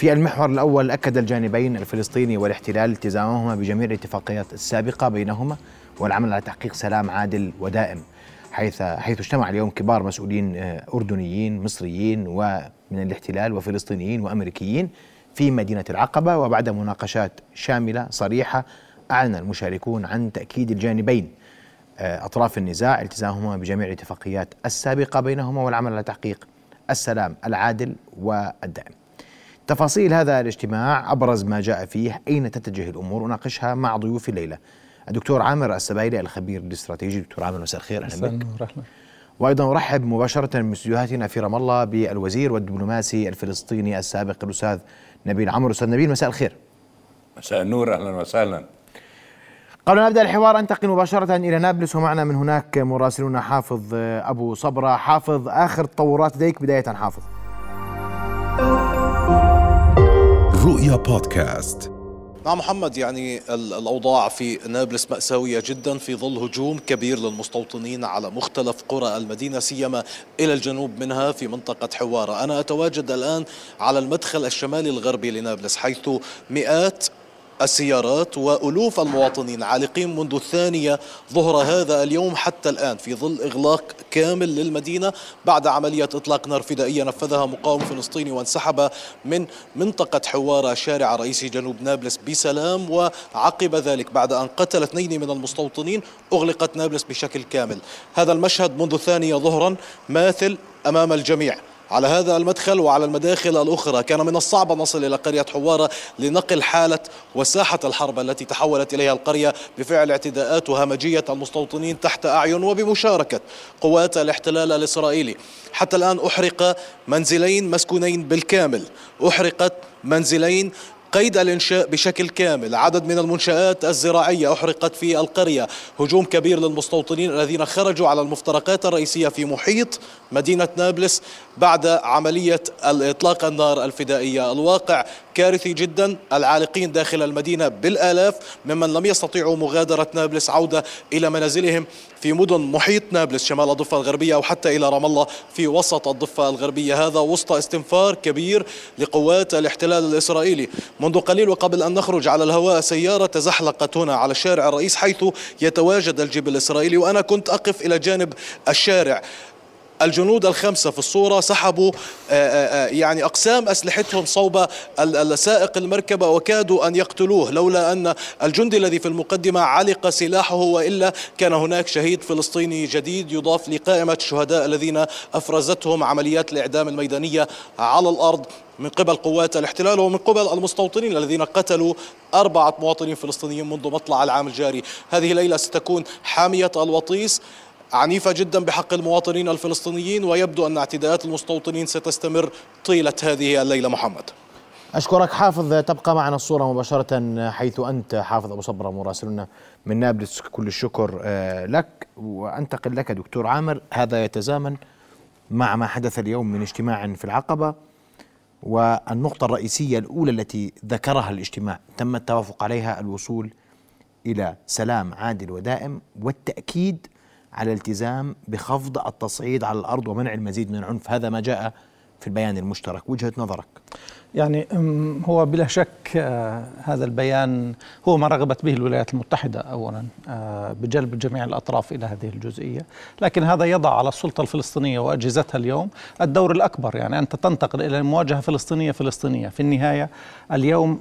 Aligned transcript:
في 0.00 0.12
المحور 0.12 0.50
الأول 0.50 0.90
أكد 0.90 1.16
الجانبين 1.16 1.76
الفلسطيني 1.76 2.36
والاحتلال 2.36 2.90
التزامهما 2.90 3.54
بجميع 3.54 3.84
الاتفاقيات 3.84 4.52
السابقة 4.52 5.08
بينهما 5.08 5.56
والعمل 5.98 6.32
على 6.32 6.42
تحقيق 6.42 6.72
سلام 6.72 7.10
عادل 7.10 7.52
ودائم 7.60 8.02
حيث 8.52 8.82
حيث 8.82 9.20
اجتمع 9.20 9.50
اليوم 9.50 9.70
كبار 9.70 10.02
مسؤولين 10.02 10.56
آه، 10.56 10.86
أردنيين 10.94 11.62
مصريين 11.62 12.24
ومن 12.28 13.02
الاحتلال 13.02 13.52
وفلسطينيين 13.52 14.20
وأمريكيين 14.20 14.90
في 15.34 15.50
مدينة 15.50 15.84
العقبة 15.90 16.38
وبعد 16.38 16.68
مناقشات 16.68 17.40
شاملة 17.54 18.06
صريحة 18.10 18.64
أعلن 19.10 19.34
المشاركون 19.34 20.04
عن 20.04 20.32
تأكيد 20.32 20.70
الجانبين 20.70 21.30
آه، 21.98 22.24
أطراف 22.24 22.58
النزاع 22.58 23.02
التزامهما 23.02 23.56
بجميع 23.56 23.86
الاتفاقيات 23.86 24.54
السابقة 24.66 25.20
بينهما 25.20 25.62
والعمل 25.62 25.92
على 25.92 26.02
تحقيق 26.02 26.48
السلام 26.90 27.36
العادل 27.44 27.94
والدائم. 28.18 28.99
تفاصيل 29.70 30.14
هذا 30.14 30.40
الاجتماع 30.40 31.12
أبرز 31.12 31.44
ما 31.44 31.60
جاء 31.60 31.84
فيه 31.84 32.22
أين 32.28 32.50
تتجه 32.50 32.90
الأمور؟ 32.90 33.26
أناقشها 33.26 33.74
مع 33.74 33.96
ضيوف 33.96 34.28
الليلة. 34.28 34.58
الدكتور 35.08 35.42
عامر 35.42 35.76
السبايلي 35.76 36.20
الخبير 36.20 36.60
الاستراتيجي. 36.60 37.20
دكتور 37.20 37.44
عامر 37.44 37.60
مساء 37.60 37.80
الخير. 37.80 38.04
أهلا 38.04 38.28
بك. 38.28 38.68
وأيضا 39.40 39.70
أرحب 39.70 40.04
مباشرة 40.04 40.60
من 40.60 40.72
استديوهاتنا 40.72 41.26
في 41.26 41.40
رام 41.40 41.54
الله 41.54 41.84
بالوزير 41.84 42.52
والدبلوماسي 42.52 43.28
الفلسطيني 43.28 43.98
السابق 43.98 44.44
الأستاذ 44.44 44.78
نبيل 45.26 45.48
عمرو. 45.48 45.70
أستاذ 45.70 45.90
نبيل 45.90 46.10
مساء 46.10 46.28
الخير. 46.28 46.56
مساء 47.36 47.62
النور 47.62 47.94
أهلا 47.94 48.10
وسهلا. 48.10 48.64
قبل 49.86 49.98
أن 49.98 50.06
نبدأ 50.06 50.22
الحوار 50.22 50.58
أنتقل 50.58 50.88
مباشرة 50.88 51.36
إلى 51.36 51.58
نابلس 51.58 51.96
ومعنا 51.96 52.24
من 52.24 52.34
هناك 52.34 52.78
مراسلنا 52.78 53.40
حافظ 53.40 53.94
أبو 53.94 54.54
صبرة. 54.54 54.96
حافظ 54.96 55.48
آخر 55.48 55.84
تطورات 55.84 56.36
لديك 56.36 56.62
بداية 56.62 56.92
حافظ. 56.92 57.22
رؤيا 60.64 60.96
بودكاست. 60.96 61.90
نعم 62.46 62.58
محمد 62.58 62.96
يعني 62.96 63.40
الأوضاع 63.54 64.28
في 64.28 64.58
نابلس 64.66 65.10
مأساوية 65.10 65.62
جدا 65.66 65.98
في 65.98 66.16
ظل 66.16 66.38
هجوم 66.38 66.78
كبير 66.78 67.18
للمستوطنين 67.18 68.04
على 68.04 68.30
مختلف 68.30 68.76
قرى 68.88 69.16
المدينة 69.16 69.58
سيما 69.58 70.04
إلى 70.40 70.52
الجنوب 70.52 70.90
منها 70.98 71.32
في 71.32 71.48
منطقة 71.48 71.88
حوارة. 71.94 72.44
أنا 72.44 72.60
أتواجد 72.60 73.10
الآن 73.10 73.44
على 73.80 73.98
المدخل 73.98 74.44
الشمالي 74.44 74.90
الغربي 74.90 75.30
لنابلس 75.30 75.76
حيث 75.76 76.10
مئات 76.50 77.06
السيارات 77.62 78.38
وألوف 78.38 79.00
المواطنين 79.00 79.62
عالقين 79.62 80.16
منذ 80.16 80.34
الثانية 80.34 81.00
ظهر 81.32 81.56
هذا 81.56 82.02
اليوم 82.02 82.36
حتى 82.36 82.68
الآن 82.68 82.96
في 82.96 83.14
ظل 83.14 83.40
إغلاق 83.42 83.84
كامل 84.10 84.56
للمدينة 84.56 85.12
بعد 85.44 85.66
عملية 85.66 86.04
إطلاق 86.04 86.48
نار 86.48 86.62
فدائية 86.62 87.04
نفذها 87.04 87.46
مقاوم 87.46 87.80
فلسطيني 87.80 88.30
وانسحب 88.30 88.90
من 89.24 89.46
منطقة 89.76 90.20
حواره 90.26 90.74
شارع 90.74 91.16
رئيسي 91.16 91.48
جنوب 91.48 91.82
نابلس 91.82 92.16
بسلام 92.28 92.90
وعقب 92.90 93.74
ذلك 93.74 94.12
بعد 94.12 94.32
أن 94.32 94.46
قتل 94.46 94.82
اثنين 94.82 95.20
من 95.20 95.30
المستوطنين 95.30 96.02
أغلقت 96.32 96.76
نابلس 96.76 97.02
بشكل 97.02 97.42
كامل. 97.42 97.78
هذا 98.14 98.32
المشهد 98.32 98.78
منذ 98.78 98.94
الثانية 98.94 99.34
ظهرا 99.34 99.76
ماثل 100.08 100.58
أمام 100.86 101.12
الجميع. 101.12 101.58
على 101.90 102.06
هذا 102.06 102.36
المدخل 102.36 102.80
وعلى 102.80 103.04
المداخل 103.04 103.62
الأخرى. 103.62 104.02
كان 104.02 104.20
من 104.20 104.36
الصعب 104.36 104.72
نصل 104.72 105.04
إلى 105.04 105.16
قرية 105.16 105.46
حوارة 105.52 105.90
لنقل 106.18 106.62
حالة 106.62 106.98
وساحة 107.34 107.78
الحرب 107.84 108.18
التي 108.18 108.44
تحولت 108.44 108.94
إليها 108.94 109.12
القرية 109.12 109.54
بفعل 109.78 110.10
اعتداءات 110.10 110.70
وهمجية 110.70 111.24
المستوطنين 111.28 112.00
تحت 112.00 112.26
أعين 112.26 112.64
وبمشاركة 112.64 113.40
قوات 113.80 114.16
الاحتلال 114.16 114.72
الإسرائيلي. 114.72 115.36
حتى 115.72 115.96
الآن 115.96 116.20
أحرق 116.26 116.76
منزلين 117.08 117.70
مسكونين 117.70 118.22
بالكامل. 118.22 118.84
أحرقت 119.28 119.72
منزلين 120.04 120.72
قيد 121.12 121.36
الإنشاء 121.36 121.86
بشكل 121.86 122.28
كامل. 122.28 122.74
عدد 122.74 123.04
من 123.04 123.18
المنشآت 123.18 123.84
الزراعية 123.84 124.52
أحرقت 124.52 124.96
في 124.96 125.20
القرية. 125.20 125.68
هجوم 126.00 126.24
كبير 126.24 126.60
للمستوطنين 126.60 127.30
الذين 127.30 127.64
خرجوا 127.64 128.08
على 128.08 128.20
المفترقات 128.20 128.86
الرئيسية 128.86 129.28
في 129.28 129.44
محيط 129.44 130.00
مدينة 130.32 130.68
نابلس 130.76 131.22
بعد 131.56 131.86
عملية 131.86 132.62
إطلاق 132.82 133.44
النار 133.44 133.84
الفدائية. 133.84 134.52
الواقع 134.52 135.04
كارثي 135.34 135.72
جدا. 135.72 136.16
العالقين 136.32 136.92
داخل 136.92 137.22
المدينة 137.22 137.68
بالآلاف 137.68 138.34
ممن 138.64 138.92
لم 138.92 139.06
يستطيعوا 139.06 139.56
مغادرة 139.56 140.06
نابلس 140.14 140.50
عودة 140.50 140.84
إلى 141.12 141.30
منازلهم 141.30 141.86
في 142.20 142.32
مدن 142.32 142.60
محيط 142.60 143.02
نابلس 143.12 143.44
شمال 143.44 143.70
الضفة 143.70 143.96
الغربية 143.96 144.34
أو 144.34 144.42
حتى 144.42 144.76
إلى 144.76 144.88
رام 144.88 145.06
الله 145.06 145.26
في 145.54 145.68
وسط 145.68 146.08
الضفة 146.08 146.48
الغربية. 146.48 147.06
هذا 147.06 147.20
وسط 147.20 147.52
استنفار 147.52 148.14
كبير 148.14 148.66
لقوات 148.98 149.54
الاحتلال 149.54 150.04
الإسرائيلي. 150.04 150.68
منذ 151.00 151.20
قليل 151.20 151.48
وقبل 151.48 151.82
أن 151.82 151.94
نخرج 151.94 152.28
على 152.28 152.44
الهواء 152.44 152.80
سيارة 152.80 153.26
تزحلقت 153.26 153.96
هنا 153.96 154.14
على 154.14 154.30
الشارع 154.30 154.68
الرئيس 154.68 154.96
حيث 154.96 155.24
يتواجد 155.60 156.20
الجيب 156.20 156.48
الإسرائيلي 156.48 156.96
وأنا 156.96 157.20
كنت 157.20 157.48
أقف 157.48 157.82
إلى 157.82 157.98
جانب 157.98 158.32
الشارع. 158.68 159.22
الجنود 160.02 160.46
الخمسة 160.46 160.90
في 160.90 160.98
الصورة 160.98 161.40
سحبوا 161.40 161.92
آه، 162.30 162.34
آه، 162.34 162.86
آه، 162.86 162.88
يعني 162.88 163.24
أقسام 163.24 163.68
أسلحتهم 163.68 164.24
صوب 164.24 164.66
السائق 165.00 165.76
المركبة 165.76 166.28
وكادوا 166.28 166.86
أن 166.86 166.96
يقتلوه 166.96 167.50
لولا 167.50 167.92
أن 167.92 168.14
الجندي 168.42 168.76
الذي 168.76 168.98
في 168.98 169.08
المقدمة 169.08 169.60
علق 169.60 170.08
سلاحه 170.08 170.56
وإلا 170.56 171.12
كان 171.38 171.52
هناك 171.52 171.88
شهيد 171.88 172.22
فلسطيني 172.22 172.86
جديد 172.86 173.32
يضاف 173.32 173.68
لقائمة 173.68 174.12
الشهداء 174.12 174.64
الذين 174.64 175.04
أفرزتهم 175.34 176.02
عمليات 176.02 176.52
الإعدام 176.52 176.88
الميدانية 176.88 177.48
على 177.78 178.08
الأرض 178.08 178.46
من 178.78 178.88
قبل 178.88 179.16
قوات 179.16 179.56
الاحتلال 179.56 180.00
ومن 180.00 180.16
قبل 180.16 180.48
المستوطنين 180.52 181.16
الذين 181.16 181.42
قتلوا 181.42 181.94
أربعة 182.34 182.74
مواطنين 182.78 183.14
فلسطينيين 183.14 183.70
منذ 183.70 183.90
مطلع 183.90 184.24
العام 184.24 184.46
الجاري. 184.46 184.82
هذه 185.10 185.32
ليلة 185.32 185.56
ستكون 185.56 186.04
حامية 186.22 186.70
الوطيس. 186.76 187.40
عنيفة 187.92 188.32
جدا 188.32 188.64
بحق 188.64 188.94
المواطنين 188.94 189.48
الفلسطينيين 189.48 190.24
ويبدو 190.24 190.66
أن 190.66 190.78
اعتداءات 190.78 191.24
المستوطنين 191.24 191.86
ستستمر 191.86 192.50
طيلة 192.84 193.12
هذه 193.22 193.62
الليلة. 193.62 193.88
محمد. 193.88 194.30
أشكرك 194.94 195.32
حافظ. 195.32 195.74
تبقى 195.74 196.14
معنا 196.14 196.36
الصورة 196.36 196.72
مباشرة 196.72 197.50
حيث 197.50 197.80
أنت 197.80 198.14
حافظ 198.14 198.52
أبو 198.52 198.60
صبرة 198.60 198.90
مراسلنا 198.90 199.46
من 199.86 199.96
نابلس 199.96 200.40
كل 200.40 200.66
الشكر 200.66 201.20
آه، 201.24 201.66
لك. 201.66 202.06
وأنتقل 202.16 202.96
لك 202.96 203.12
دكتور 203.12 203.46
عامر. 203.46 203.80
هذا 203.92 204.24
يتزامن 204.24 204.76
مع 205.50 205.76
ما 205.76 205.86
حدث 205.86 206.18
اليوم 206.18 206.46
من 206.46 206.62
اجتماع 206.62 207.12
في 207.14 207.24
العقبة 207.24 207.74
والنقطة 208.62 209.44
الرئيسية 209.44 209.98
الأولى 209.98 210.30
التي 210.30 210.72
ذكرها 210.86 211.30
الاجتماع 211.30 211.80
تم 211.96 212.16
التوافق 212.16 212.62
عليها 212.62 213.00
الوصول 213.00 213.50
إلى 214.26 214.56
سلام 214.66 215.14
عادل 215.14 215.50
ودائم 215.50 216.00
والتأكيد 216.22 217.06
على 217.52 217.72
الالتزام 217.72 218.36
بخفض 218.48 218.98
التصعيد 218.98 219.64
على 219.64 219.78
الأرض 219.78 220.08
ومنع 220.08 220.34
المزيد 220.34 220.70
من 220.70 220.78
العنف. 220.78 221.10
هذا 221.10 221.30
ما 221.30 221.40
جاء 221.40 221.74
في 222.20 222.26
البيان 222.26 222.58
المشترك. 222.58 223.10
وجهة 223.10 223.32
نظرك. 223.38 223.66
يعني 224.34 224.66
هو 225.24 225.46
بلا 225.46 225.66
شك 225.66 225.88
آه، 226.16 226.64
هذا 226.82 227.04
البيان 227.04 227.74
هو 228.08 228.16
ما 228.16 228.28
رغبت 228.28 228.64
به 228.64 228.72
الولايات 228.72 229.14
المتحدة 229.14 229.60
أولا 229.60 230.04
آه، 230.28 230.72
بجلب 230.72 231.18
جميع 231.18 231.44
الأطراف 231.44 231.92
إلى 231.92 232.06
هذه 232.06 232.28
الجزئية. 232.28 232.86
لكن 233.22 233.42
هذا 233.42 233.64
يضع 233.64 233.98
على 233.98 234.08
السلطة 234.08 234.40
الفلسطينية 234.40 234.98
وأجهزتها 234.98 235.58
اليوم 235.58 235.88
الدور 236.20 236.52
الأكبر 236.52 236.96
يعني 236.96 237.18
أنت 237.18 237.36
تنتقل 237.36 237.82
إلى 237.82 238.02
مواجهة 238.02 238.40
فلسطينية 238.40 238.92
فلسطينية. 238.92 239.48
في 239.48 239.60
النهاية 239.60 240.10
اليوم 240.52 240.98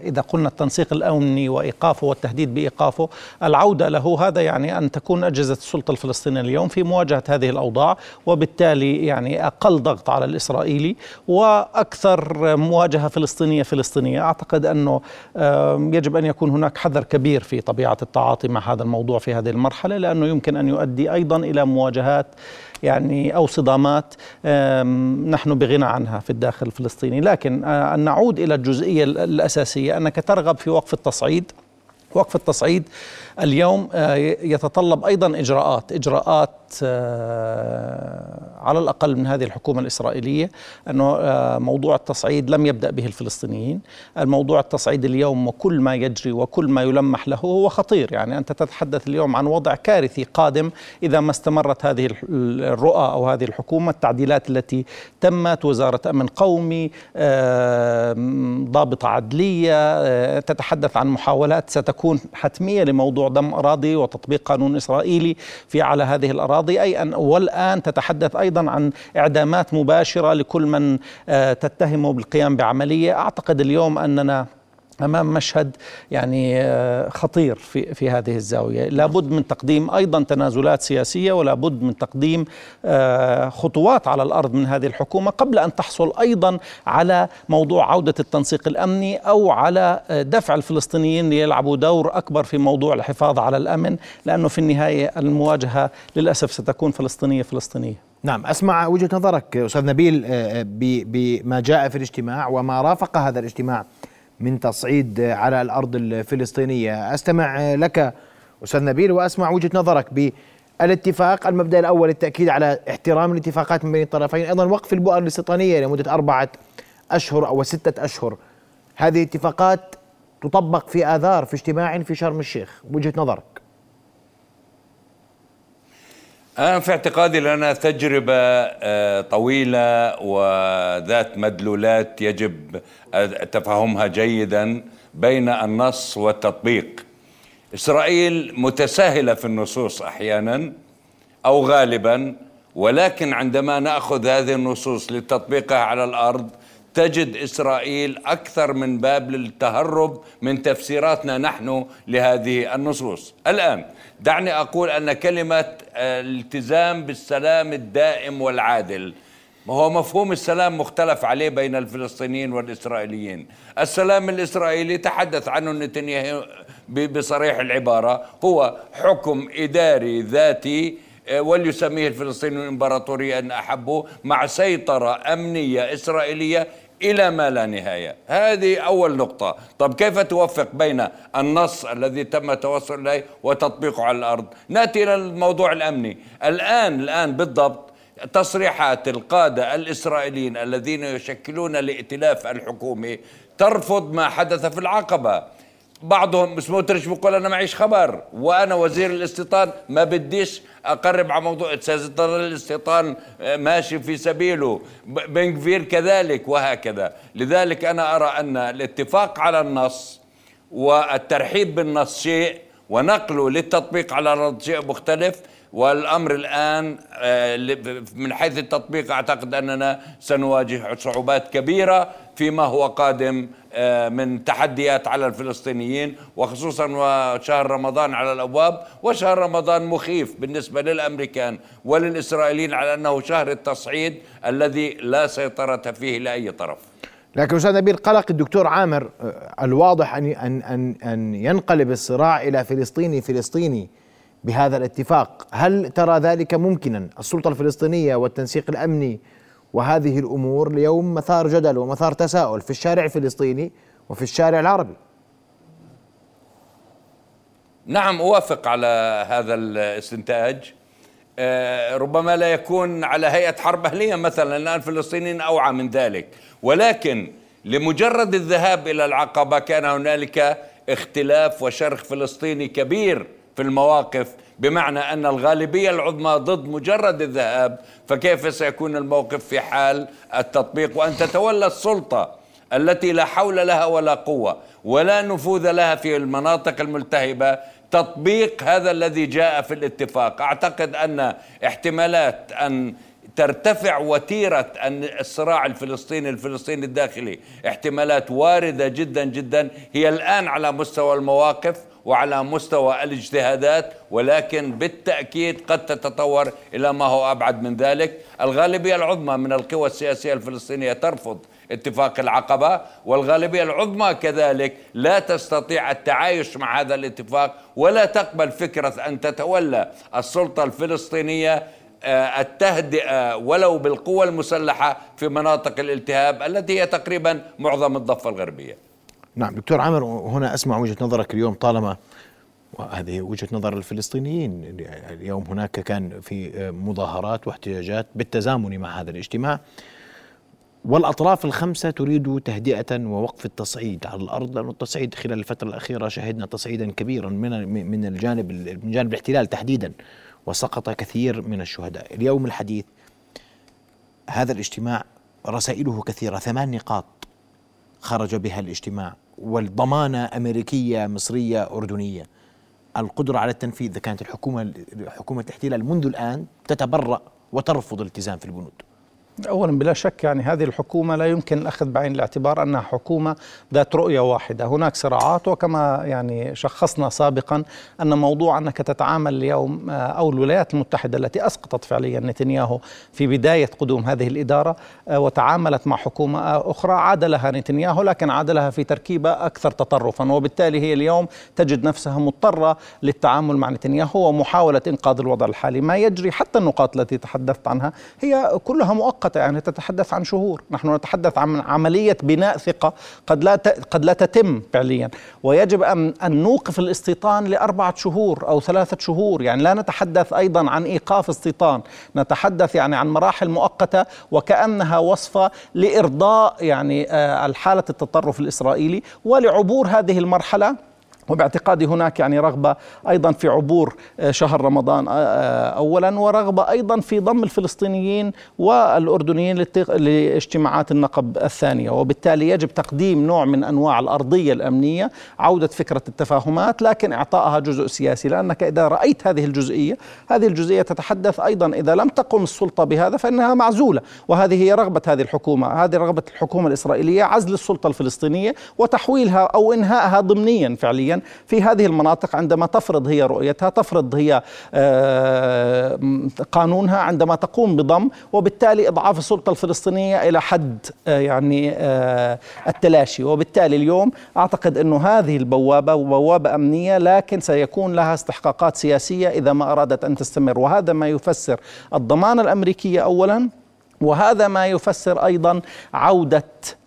إذا 0.00 0.20
قلنا 0.20 0.48
التنسيق 0.48 0.92
الأمني 0.92 1.48
وإيقافه 1.48 2.06
والتهديد 2.06 2.54
بإيقافه 2.54 3.08
العودة 3.42 3.88
له 3.88 4.28
هذا 4.28 4.40
يعني 4.40 4.78
أن 4.78 4.90
تكون 4.90 5.24
أجهزة 5.24 5.52
السلطة 5.52 5.92
الفلسطينية 5.92 6.40
اليوم 6.40 6.68
في 6.68 6.82
مواجهة 6.82 7.22
هذه 7.28 7.50
الأوضاع 7.50 7.96
وبالتالي 8.26 9.06
يعني 9.06 9.46
أقل 9.46 9.82
ضغط 9.82 10.10
على 10.10 10.24
الإسرائيلي 10.24 10.96
و 11.28 11.67
أكثر 11.74 12.56
مواجهة 12.56 13.08
فلسطينية 13.08 13.62
فلسطينية. 13.62 14.22
أعتقد 14.22 14.66
أنه 14.66 15.00
يجب 15.96 16.16
أن 16.16 16.24
يكون 16.24 16.50
هناك 16.50 16.78
حذر 16.78 17.04
كبير 17.04 17.42
في 17.42 17.60
طبيعة 17.60 17.96
التعاطي 18.02 18.48
مع 18.48 18.72
هذا 18.72 18.82
الموضوع 18.82 19.18
في 19.18 19.34
هذه 19.34 19.50
المرحلة 19.50 19.96
لأنه 19.96 20.26
يمكن 20.26 20.56
أن 20.56 20.68
يؤدي 20.68 21.12
أيضا 21.12 21.36
إلى 21.36 21.64
مواجهات 21.64 22.26
يعني 22.82 23.36
أو 23.36 23.46
صدامات 23.46 24.14
نحن 25.30 25.54
بغنى 25.54 25.84
عنها 25.84 26.18
في 26.18 26.30
الداخل 26.30 26.66
الفلسطيني. 26.66 27.20
لكن 27.20 27.64
أن 27.64 28.00
نعود 28.00 28.38
إلى 28.38 28.54
الجزئية 28.54 29.04
الأساسية 29.04 29.96
أنك 29.96 30.16
ترغب 30.26 30.58
في 30.58 30.70
وقف 30.70 30.94
التصعيد. 30.94 31.52
وقف 32.14 32.36
التصعيد 32.36 32.88
اليوم 33.40 33.88
آه، 33.92 34.14
يتطلب 34.42 35.04
أيضا 35.04 35.38
إجراءات 35.38 35.92
إجراءات 35.92 36.50
آه، 36.82 38.38
على 38.60 38.78
الأقل 38.78 39.16
من 39.16 39.26
هذه 39.26 39.44
الحكومة 39.44 39.80
الإسرائيلية 39.80 40.50
أنه 40.90 41.16
آه، 41.16 41.58
موضوع 41.58 41.94
التصعيد 41.94 42.50
لم 42.50 42.66
يبدأ 42.66 42.90
به 42.90 43.06
الفلسطينيين. 43.06 43.80
الموضوع 44.18 44.60
التصعيد 44.60 45.04
اليوم 45.04 45.48
وكل 45.48 45.80
ما 45.80 45.94
يجري 45.94 46.32
وكل 46.32 46.68
ما 46.68 46.82
يلمح 46.82 47.28
له 47.28 47.36
هو 47.36 47.68
خطير. 47.68 48.12
يعني 48.12 48.38
أنت 48.38 48.52
تتحدث 48.52 49.08
اليوم 49.08 49.36
عن 49.36 49.46
وضع 49.46 49.74
كارثي 49.74 50.24
قادم 50.24 50.70
إذا 51.02 51.20
ما 51.20 51.30
استمرت 51.30 51.86
هذه 51.86 52.08
الرؤى 52.28 53.12
أو 53.12 53.28
هذه 53.28 53.44
الحكومة 53.44 53.90
التعديلات 53.90 54.50
التي 54.50 54.84
تمت 55.20 55.64
وزارة 55.64 56.00
أمن 56.10 56.26
قومي 56.26 56.90
ضابطة 58.70 59.08
عدلية 59.08 60.40
تتحدث 60.40 60.96
عن 60.96 61.06
محاولات 61.06 61.70
ستكون 61.70 62.20
حتمية 62.32 62.84
لموضوع 62.84 63.27
دم 63.28 63.54
أراضي 63.54 63.96
وتطبيق 63.96 64.42
قانون 64.44 64.76
إسرائيلي 64.76 65.36
في 65.68 65.82
على 65.82 66.04
هذه 66.04 66.30
الأراضي. 66.30 66.82
أي 66.82 67.02
أن 67.02 67.14
والآن 67.14 67.82
تتحدث 67.82 68.36
أيضا 68.36 68.70
عن 68.70 68.90
إعدامات 69.16 69.74
مباشرة 69.74 70.32
لكل 70.32 70.66
من 70.66 70.98
آه، 71.28 71.52
تتهمه 71.52 72.12
بالقيام 72.12 72.56
بعملية. 72.56 73.18
أعتقد 73.18 73.60
اليوم 73.60 73.98
أننا 73.98 74.46
أمام 75.02 75.26
مشهد 75.26 75.76
يعني 76.10 76.62
آه، 76.62 77.08
خطير 77.08 77.54
في 77.54 77.94
في 77.94 78.10
هذه 78.10 78.36
الزاوية، 78.36 78.88
لابد 78.88 79.30
من 79.30 79.46
تقديم 79.46 79.90
أيضا 79.90 80.22
تنازلات 80.22 80.82
سياسية 80.82 81.32
ولابد 81.32 81.82
من 81.82 81.96
تقديم 81.96 82.44
آه، 82.84 83.48
خطوات 83.48 84.08
على 84.08 84.22
الأرض 84.22 84.54
من 84.54 84.66
هذه 84.66 84.86
الحكومة 84.86 85.30
قبل 85.30 85.58
أن 85.58 85.74
تحصل 85.74 86.12
أيضا 86.20 86.58
على 86.86 87.28
موضوع 87.48 87.92
عودة 87.92 88.14
التنسيق 88.20 88.68
الأمني 88.68 89.16
أو 89.16 89.50
على 89.50 90.00
آه، 90.10 90.22
دفع 90.22 90.54
الفلسطينيين 90.54 91.30
ليلعبوا 91.30 91.76
دور 91.76 92.18
أكبر 92.18 92.44
في 92.44 92.58
موضوع 92.58 92.94
الحفاظ 92.94 93.38
على 93.38 93.56
الأمن، 93.56 93.96
لأنه 94.26 94.48
في 94.48 94.58
النهاية 94.58 95.12
المواجهة 95.16 95.90
للأسف 96.16 96.52
ستكون 96.52 96.90
فلسطينية 96.90 97.42
فلسطينية. 97.42 98.08
نعم 98.22 98.46
أسمع 98.46 98.86
وجهة 98.86 99.08
نظرك 99.12 99.56
أستاذ 99.56 99.84
نبيل 99.84 100.24
بما 101.04 101.60
جاء 101.60 101.88
في 101.88 101.96
الاجتماع 101.96 102.48
وما 102.48 102.82
رافق 102.82 103.16
هذا 103.16 103.38
الاجتماع 103.38 103.84
من 104.40 104.60
تصعيد 104.60 105.20
على 105.20 105.62
الأرض 105.62 105.96
الفلسطينية. 105.96 107.14
أستمع 107.14 107.74
لك 107.74 108.14
أستاذ 108.64 108.84
نبيل 108.84 109.12
وأسمع 109.12 109.50
وجهة 109.50 109.70
نظرك 109.74 110.32
بالاتفاق 110.80 111.46
المبدأ 111.46 111.78
الأول 111.78 112.08
التأكيد 112.08 112.48
على 112.48 112.78
احترام 112.90 113.32
الاتفاقات 113.32 113.84
من 113.84 113.92
بين 113.92 114.02
الطرفين. 114.02 114.46
أيضا 114.46 114.64
وقف 114.64 114.92
البؤر 114.92 115.18
الاستيطانية 115.18 115.80
لمدة 115.80 116.14
أربعة 116.14 116.48
أشهر 117.10 117.46
أو 117.46 117.62
ستة 117.62 118.04
أشهر. 118.04 118.36
هذه 118.96 119.22
اتفاقات 119.22 119.94
تطبق 120.42 120.88
في 120.88 121.06
آذار 121.06 121.44
في 121.44 121.54
اجتماع 121.54 121.98
في 121.98 122.14
شرم 122.14 122.38
الشيخ. 122.40 122.82
وجهة 122.92 123.12
نظرك. 123.16 123.57
أنا 126.58 126.80
في 126.80 126.90
اعتقادي 126.90 127.40
لنا 127.40 127.72
تجربة 127.72 128.32
آه، 128.34 129.20
طويلة 129.20 130.22
وذات 130.22 131.38
مدلولات 131.38 132.22
يجب 132.22 132.80
تفهمها 133.52 134.06
جيدا 134.06 134.84
بين 135.14 135.48
النص 135.48 136.16
والتطبيق. 136.16 137.04
إسرائيل 137.74 138.54
متساهلة 138.56 139.34
في 139.34 139.44
النصوص 139.44 140.02
أحيانا 140.02 140.72
أو 141.46 141.66
غالبا 141.66 142.36
ولكن 142.74 143.32
عندما 143.32 143.80
نأخذ 143.80 144.26
هذه 144.26 144.54
النصوص 144.54 145.12
لتطبيقها 145.12 145.78
على 145.78 146.04
الأرض 146.04 146.50
تجد 146.98 147.36
إسرائيل 147.36 148.18
أكثر 148.26 148.72
من 148.72 148.98
باب 148.98 149.30
للتهرب 149.30 150.22
من 150.42 150.62
تفسيراتنا 150.62 151.38
نحن 151.38 151.86
لهذه 152.08 152.74
النصوص. 152.74 153.34
الآن 153.46 153.84
دعني 154.20 154.52
أقول 154.52 154.90
أن 154.90 155.12
كلمة 155.12 155.74
الالتزام 155.96 157.02
بالسلام 157.06 157.72
الدائم 157.72 158.42
والعادل 158.42 159.14
هو 159.68 159.90
مفهوم 159.90 160.32
السلام 160.32 160.78
مختلف 160.78 161.24
عليه 161.24 161.48
بين 161.48 161.76
الفلسطينيين 161.76 162.52
والإسرائيليين. 162.52 163.46
السلام 163.78 164.28
الإسرائيلي 164.28 164.98
تحدث 164.98 165.48
عنه 165.48 165.72
نتنياهو 165.72 166.44
بصريح 166.88 167.58
العبارة 167.58 168.24
هو 168.44 168.76
حكم 168.92 169.48
إداري 169.56 170.22
ذاتي 170.22 171.08
آه، 171.28 171.40
وليسميه 171.40 172.08
الفلسطينيون 172.08 172.66
إمبراطورية 172.66 173.38
أن 173.38 173.50
أحبوا 173.50 174.02
مع 174.24 174.46
سيطرة 174.46 175.32
أمنية 175.32 175.92
إسرائيلية 175.94 176.68
إلى 177.02 177.30
ما 177.30 177.50
لا 177.50 177.66
نهاية. 177.66 178.16
هذه 178.26 178.78
أول 178.78 179.16
نقطة. 179.16 179.56
طب 179.78 179.94
كيف 179.94 180.18
توفق 180.18 180.68
بين 180.72 181.08
النص 181.36 181.84
الذي 181.84 182.24
تم 182.24 182.50
التوصل 182.50 183.08
إليه 183.08 183.24
وتطبيقه 183.42 184.04
على 184.04 184.18
الأرض؟ 184.18 184.46
نأتي 184.68 185.02
إلى 185.02 185.14
الموضوع 185.14 185.72
الأمني. 185.72 186.18
الآن 186.44 187.00
الآن 187.00 187.32
بالضبط 187.32 187.90
تصريحات 188.32 189.08
القادة 189.08 189.74
الإسرائيليين 189.74 190.56
الذين 190.56 191.04
يشكلون 191.04 191.76
الائتلاف 191.76 192.46
الحكومي 192.46 193.18
ترفض 193.58 194.12
ما 194.12 194.28
حدث 194.28 194.66
في 194.66 194.78
العقبة. 194.78 195.44
بعضهم 196.02 196.60
سموتريش 196.60 197.06
بيقول 197.06 197.34
أنا 197.34 197.48
معيش 197.48 197.74
خبر 197.74 198.22
وأنا 198.32 198.74
وزير 198.74 199.10
الاستيطان 199.10 199.72
ما 199.88 200.04
بديش 200.04 200.62
أقرب 200.84 201.32
على 201.32 201.44
موضوع 201.44 201.76
سيظل 201.80 202.40
الاستيطان 202.40 203.16
آه، 203.40 203.56
ماشي 203.56 203.98
في 203.98 204.16
سبيله 204.16 204.80
بنكفير 205.06 205.82
كذلك 205.84 206.48
وهكذا. 206.48 207.14
لذلك 207.34 207.84
أنا 207.84 208.16
أرى 208.16 208.24
أن 208.26 208.56
الاتفاق 208.56 209.40
على 209.40 209.60
النص 209.60 210.20
والترحيب 210.70 211.74
بالنص 211.74 212.22
شيء 212.22 212.60
ونقله 212.90 213.50
للتطبيق 213.50 214.12
على 214.12 214.32
الأرض 214.32 214.62
شيء 214.62 214.86
مختلف 214.86 215.40
والأمر 215.72 216.34
الآن 216.34 216.98
آه، 217.12 217.56
من 218.14 218.32
حيث 218.32 218.58
التطبيق 218.58 219.12
أعتقد 219.12 219.54
أننا 219.54 220.00
سنواجه 220.20 220.94
صعوبات 220.94 221.48
كبيرة 221.48 222.08
فيما 222.36 222.62
هو 222.62 222.86
قادم 222.86 223.48
آه، 223.72 224.08
من 224.08 224.44
تحديات 224.44 225.08
على 225.08 225.26
الفلسطينيين 225.26 226.16
وخصوصا 226.36 226.84
وشهر 226.86 227.70
رمضان 227.70 228.14
على 228.14 228.32
الأبواب 228.32 228.80
وشهر 229.02 229.38
رمضان 229.38 229.86
مخيف 229.86 230.40
بالنسبة 230.40 230.82
للأمريكان 230.82 231.58
وللإسرائيليين 231.84 232.74
على 232.74 232.94
أنه 232.94 233.20
شهر 233.20 233.50
التصعيد 233.50 234.18
الذي 234.46 234.90
لا 234.90 235.26
سيطرة 235.26 235.92
فيه 235.92 236.18
لأي 236.18 236.52
طرف. 236.52 236.78
لكن 237.36 237.56
أستاذ 237.56 237.74
نبيل 237.74 237.96
قلق 237.96 238.24
الدكتور 238.30 238.66
عامر 238.66 239.10
آه، 239.20 239.54
الواضح 239.62 240.14
ان 240.14 240.32
ان 240.32 240.94
أن 241.04 241.34
ينقلب 241.34 241.90
الصراع 241.90 242.42
إلى 242.42 242.64
فلسطيني 242.64 243.20
فلسطيني 243.20 243.88
بهذا 244.44 244.76
الاتفاق، 244.76 245.46
هل 245.50 245.90
ترى 245.90 246.18
ذلك 246.18 246.54
ممكنا؟ 246.54 247.08
السلطة 247.18 247.48
الفلسطينية 247.48 248.16
والتنسيق 248.16 248.64
الأمني 248.68 249.20
وهذه 249.72 250.18
الأمور 250.18 250.70
اليوم 250.70 251.14
مثار 251.14 251.48
جدل 251.48 251.78
ومثار 251.78 252.12
تساؤل 252.12 252.60
في 252.60 252.70
الشارع 252.70 253.04
الفلسطيني 253.04 253.72
وفي 254.08 254.22
الشارع 254.22 254.60
العربي. 254.60 254.96
نعم 257.86 258.20
أوافق 258.20 258.68
على 258.68 259.26
هذا 259.28 259.54
الاستنتاج 259.54 260.74
آه، 261.38 261.96
ربما 261.96 262.36
لا 262.36 262.52
يكون 262.52 263.04
على 263.04 263.26
هيئة 263.26 263.56
حرب 263.56 263.86
أهلية 263.86 264.14
مثلا 264.14 264.56
الان 264.56 264.74
الفلسطينيين 264.74 265.40
أوعى 265.40 265.72
من 265.72 265.90
ذلك 265.90 266.28
ولكن 266.62 267.32
لمجرد 267.64 268.34
الذهاب 268.34 268.88
إلى 268.88 269.04
العقبة 269.04 269.58
كان 269.58 269.84
هنالك 269.84 270.58
اختلاف 270.88 271.62
وشرخ 271.62 272.04
فلسطيني 272.04 272.68
كبير 272.68 273.26
في 273.58 273.64
المواقف 273.64 274.34
بمعنى 274.58 274.98
أن 274.98 275.26
الغالبية 275.26 275.90
العظمى 275.90 276.30
ضد 276.30 276.68
مجرد 276.68 277.22
الذهاب 277.22 277.78
فكيف 278.08 278.54
سيكون 278.54 278.96
الموقف 278.96 279.44
في 279.44 279.60
حال 279.60 280.08
التطبيق؟ 280.34 280.98
وأن 280.98 281.16
تتولى 281.16 281.66
السلطة 281.66 282.34
التي 282.72 283.12
لا 283.12 283.24
حول 283.24 283.66
لها 283.66 283.84
ولا 283.84 284.14
قوة 284.14 284.56
ولا 284.84 285.22
نفوذ 285.22 285.70
لها 285.70 285.94
في 285.94 286.16
المناطق 286.16 286.80
الملتهبة 286.80 287.58
تطبيق 287.90 288.62
هذا 288.62 288.90
الذي 288.90 289.26
جاء 289.26 289.62
في 289.62 289.74
الاتفاق. 289.74 290.42
أعتقد 290.42 290.94
أن 290.94 291.34
احتمالات 291.64 292.52
أن 292.52 292.94
ترتفع 293.36 293.98
وتيرة 293.98 294.72
أن 294.82 295.04
الصراع 295.20 295.66
الفلسطيني 295.66 296.28
الفلسطيني 296.28 296.86
الداخلي 296.86 297.38
احتمالات 297.66 298.30
واردة 298.30 298.88
جدا 298.88 299.24
جدا 299.24 299.70
هي 299.92 300.08
الآن 300.08 300.48
على 300.48 300.72
مستوى 300.72 301.14
المواقف. 301.14 301.87
وعلى 302.08 302.42
مستوى 302.42 303.04
الاجتهادات 303.04 303.92
ولكن 304.10 304.72
بالتأكيد 304.72 305.60
قد 305.68 305.86
تتطور 305.86 306.52
إلى 306.74 306.92
ما 306.92 307.04
هو 307.04 307.32
أبعد 307.32 307.62
من 307.62 307.76
ذلك. 307.76 308.20
الغالبية 308.40 308.96
العظمى 308.96 309.36
من 309.36 309.52
القوى 309.52 309.86
السياسية 309.86 310.32
الفلسطينية 310.32 310.92
ترفض 310.92 311.38
اتفاق 311.70 312.20
العقبة 312.20 312.80
والغالبية 313.06 313.62
العظمى 313.62 314.14
كذلك 314.14 314.76
لا 314.94 315.18
تستطيع 315.18 315.90
التعايش 315.90 316.56
مع 316.56 316.80
هذا 316.80 316.94
الاتفاق 316.94 317.54
ولا 317.76 318.04
تقبل 318.04 318.50
فكرة 318.50 318.94
أن 319.06 319.20
تتولى 319.20 319.90
السلطة 320.16 320.64
الفلسطينية 320.64 321.66
آه، 322.04 322.40
التهدئة 322.40 323.36
ولو 323.36 323.78
بالقوى 323.78 324.26
المسلحة 324.28 325.00
في 325.16 325.28
مناطق 325.28 325.80
الالتهاب 325.80 326.42
التي 326.42 326.80
هي 326.80 326.86
تقريبا 326.86 327.42
معظم 327.58 327.96
الضفة 327.96 328.30
الغربية. 328.30 328.87
نعم 329.38 329.54
دكتور 329.54 329.80
عامر 329.80 330.04
هنا 330.04 330.54
أسمع 330.54 330.78
وجهة 330.78 330.96
نظرك 331.00 331.34
اليوم 331.34 331.54
طالما 331.54 331.96
وهذه 332.72 333.20
وجهة 333.20 333.48
نظر 333.52 333.76
الفلسطينيين. 333.76 334.62
اليوم 335.10 335.44
هناك 335.48 335.70
كان 335.70 336.20
في 336.20 336.70
مظاهرات 336.70 337.46
واحتجاجات 337.46 338.06
بالتزامن 338.14 338.78
مع 338.78 339.00
هذا 339.00 339.10
الاجتماع. 339.10 339.60
والأطراف 340.84 341.44
الخمسة 341.44 341.90
تريد 341.90 342.40
تهدئة 342.44 343.06
ووقف 343.06 343.44
التصعيد 343.46 344.06
على 344.06 344.22
الأرض 344.22 344.58
لأن 344.58 344.68
التصعيد 344.68 345.14
خلال 345.14 345.38
الفترة 345.38 345.68
الأخيرة 345.68 346.08
شهدنا 346.08 346.46
تصعيدا 346.46 346.90
كبيرا 346.90 347.28
من 347.28 347.68
من 347.90 348.04
الجانب 348.04 348.52
من 348.84 348.90
جانب 348.90 349.12
الاحتلال 349.12 349.46
تحديدا 349.46 349.92
وسقط 350.46 350.90
كثير 350.90 351.42
من 351.42 351.60
الشهداء. 351.60 352.14
اليوم 352.14 352.46
الحديث 352.46 352.84
هذا 354.30 354.52
الاجتماع 354.52 355.04
رسائله 355.46 356.02
كثيرة. 356.02 356.38
ثمان 356.38 356.70
نقاط 356.70 357.04
خرج 358.00 358.36
بها 358.36 358.60
الاجتماع. 358.60 359.16
والضمانة 359.42 360.30
أمريكية 360.36 361.06
مصرية 361.06 361.62
أردنية. 361.62 362.26
القدرة 362.96 363.38
على 363.38 363.50
التنفيذ 363.50 363.98
كانت 363.98 364.22
الحكومة 364.22 364.74
حكومة 365.06 365.40
الاحتلال 365.42 365.84
منذ 365.84 366.06
الآن 366.06 366.46
تتبرأ 366.68 367.22
وترفض 367.52 368.00
الالتزام 368.00 368.38
في 368.38 368.44
البنود. 368.44 368.72
اولا 369.46 369.78
بلا 369.78 369.92
شك 369.92 370.24
يعني 370.24 370.42
هذه 370.42 370.64
الحكومة 370.64 371.16
لا 371.16 371.26
يمكن 371.26 371.58
الأخذ 371.58 371.86
بعين 371.86 372.14
الاعتبار 372.14 372.62
أنها 372.62 372.80
حكومة 372.80 373.36
ذات 373.74 373.96
رؤية 373.96 374.20
واحدة، 374.20 374.66
هناك 374.66 374.96
صراعات 374.96 375.48
وكما 375.48 376.02
يعني 376.04 376.54
شخصنا 376.54 377.08
سابقا 377.08 377.64
أن 378.00 378.18
موضوع 378.18 378.58
أنك 378.58 378.76
تتعامل 378.76 379.34
اليوم 379.34 379.90
آه، 379.90 379.92
أو 379.92 380.30
الولايات 380.30 380.74
المتحدة 380.74 381.18
التي 381.18 381.46
أسقطت 381.46 381.84
فعليا 381.84 382.20
نتنياهو 382.20 382.80
في 383.12 383.26
بداية 383.26 383.70
قدوم 383.78 384.04
هذه 384.04 384.26
الإدارة 384.26 384.76
آه، 385.08 385.18
وتعاملت 385.18 385.86
مع 385.86 385.96
حكومة 385.96 386.38
آه، 386.38 386.70
أخرى 386.70 386.92
عاد 386.92 387.24
لها 387.24 387.50
نتنياهو 387.50 388.02
لكن 388.02 388.30
عاد 388.30 388.50
لها 388.50 388.70
في 388.70 388.84
تركيبة 388.84 389.30
أكثر 389.30 389.70
تطرفا. 389.70 390.32
وبالتالي 390.32 390.80
هي 390.80 390.92
اليوم 390.92 391.26
تجد 391.56 391.84
نفسها 391.84 392.18
مضطرة 392.18 392.76
للتعامل 393.02 393.56
مع 393.56 393.70
نتنياهو 393.70 394.28
ومحاولة 394.28 394.82
إنقاذ 394.86 395.20
الوضع 395.20 395.46
الحالي، 395.46 395.80
ما 395.80 395.96
يجري 395.96 396.32
حتى 396.32 396.58
النقاط 396.58 396.96
التي 396.96 397.18
تحدثت 397.18 397.68
عنها 397.68 397.92
هي 398.20 398.58
كلها 398.64 398.92
مؤقتة. 398.92 399.27
مؤقتة 399.28 399.40
يعني 399.40 399.60
تتحدث 399.60 400.14
عن 400.14 400.24
شهور. 400.24 400.62
نحن 400.70 400.94
نتحدث 400.94 401.38
عن 401.38 401.60
عملية 401.60 402.16
بناء 402.22 402.56
ثقة 402.56 402.92
قد 403.26 403.44
لا 403.44 403.56
قد 403.90 404.04
لا 404.04 404.12
تتم 404.12 404.62
فعليا. 404.72 405.10
ويجب 405.42 405.82
أن 405.82 406.14
أن 406.22 406.42
نوقف 406.42 406.78
الاستيطان 406.78 407.44
لأربعة 407.44 407.94
شهور 407.96 408.48
أو 408.48 408.60
ثلاثة 408.60 408.96
شهور. 409.00 409.42
يعني 409.42 409.62
لا 409.62 409.74
نتحدث 409.74 410.32
أيضا 410.32 410.70
عن 410.70 410.84
إيقاف 410.84 411.28
استيطان. 411.28 411.80
نتحدث 412.16 412.74
يعني 412.74 412.96
عن 412.96 413.08
مراحل 413.08 413.48
مؤقتة 413.48 414.04
وكأنها 414.30 414.98
وصفة 414.98 415.50
لإرضاء 415.74 416.56
يعني 416.60 417.12
آه، 417.12 417.46
الحالة 417.46 417.84
التطرف 417.90 418.40
الإسرائيلي 418.40 419.02
ولعبور 419.24 419.86
هذه 419.86 420.18
المرحلة. 420.18 420.87
وباعتقادي 421.28 421.86
هناك 421.86 422.20
يعني 422.20 422.38
رغبة 422.38 422.76
أيضا 423.08 423.32
في 423.32 423.48
عبور 423.48 423.96
آه، 424.20 424.30
شهر 424.30 424.60
رمضان 424.60 425.08
آه، 425.08 425.12
آه، 425.12 425.68
أولا 425.68 426.18
ورغبة 426.20 426.70
أيضا 426.70 427.00
في 427.00 427.20
ضم 427.20 427.42
الفلسطينيين 427.42 428.32
والأردنيين 428.58 429.64
لاجتماعات 429.88 430.90
النقب 430.90 431.36
الثانية. 431.36 431.90
وبالتالي 431.90 432.48
يجب 432.48 432.68
تقديم 432.68 433.26
نوع 433.26 433.44
من 433.44 433.64
أنواع 433.64 433.98
الأرضية 433.98 434.52
الأمنية 434.52 435.10
عودة 435.38 435.66
فكرة 435.66 436.02
التفاهمات 436.08 436.82
لكن 436.82 437.12
إعطائها 437.12 437.58
جزء 437.58 437.86
سياسي. 437.86 438.28
لأنك 438.28 438.62
إذا 438.62 438.88
رأيت 438.88 439.26
هذه 439.26 439.44
الجزئية 439.44 439.98
هذه 440.28 440.46
الجزئية 440.46 440.82
تتحدث 440.82 441.40
أيضا 441.40 441.66
إذا 441.66 441.94
لم 441.94 442.08
تقم 442.08 442.42
السلطة 442.42 442.84
بهذا 442.84 443.16
فإنها 443.16 443.54
معزولة. 443.54 444.00
وهذه 444.28 444.62
هي 444.62 444.74
رغبة 444.74 445.02
هذه 445.06 445.22
الحكومة. 445.22 445.84
هذه 445.84 445.96
رغبة 445.96 446.22
الحكومة 446.34 446.68
الإسرائيلية 446.68 447.24
عزل 447.24 447.54
السلطة 447.54 447.86
الفلسطينية 447.86 448.54
وتحويلها 448.78 449.44
أو 449.44 449.72
إنهائها 449.72 450.20
ضمنيا 450.20 450.76
فعليا 450.80 451.17
في 451.46 451.62
هذه 451.62 451.86
المناطق 451.86 452.36
عندما 452.36 452.66
تفرض 452.66 453.08
هي 453.08 453.22
رؤيتها 453.22 453.68
تفرض 453.68 454.14
هي 454.14 454.42
آه، 454.74 455.98
قانونها 456.52 456.98
عندما 456.98 457.34
تقوم 457.34 457.76
بضم 457.76 458.08
وبالتالي 458.32 458.88
إضعاف 458.88 459.18
السلطة 459.18 459.50
الفلسطينية 459.50 460.28
إلى 460.28 460.40
حد 460.40 460.86
آه، 461.08 461.18
يعني 461.18 461.72
آه، 461.76 462.38
التلاشي. 462.68 463.24
وبالتالي 463.24 463.76
اليوم 463.76 464.10
أعتقد 464.36 464.78
أنه 464.78 464.96
هذه 464.96 465.36
البوابة 465.36 465.94
بوابة 465.94 466.54
أمنية 466.54 466.98
لكن 466.98 467.40
سيكون 467.40 467.92
لها 467.92 468.14
استحقاقات 468.14 468.76
سياسية 468.76 469.28
إذا 469.28 469.52
ما 469.52 469.72
أرادت 469.72 470.04
أن 470.04 470.16
تستمر. 470.16 470.58
وهذا 470.58 470.92
ما 470.92 471.08
يفسر 471.08 471.60
الضمانة 471.94 472.42
الأمريكية 472.42 473.00
أولا 473.00 473.48
وهذا 474.00 474.48
ما 474.48 474.66
يفسر 474.66 475.24
أيضا 475.26 475.60
عودة 475.94 476.44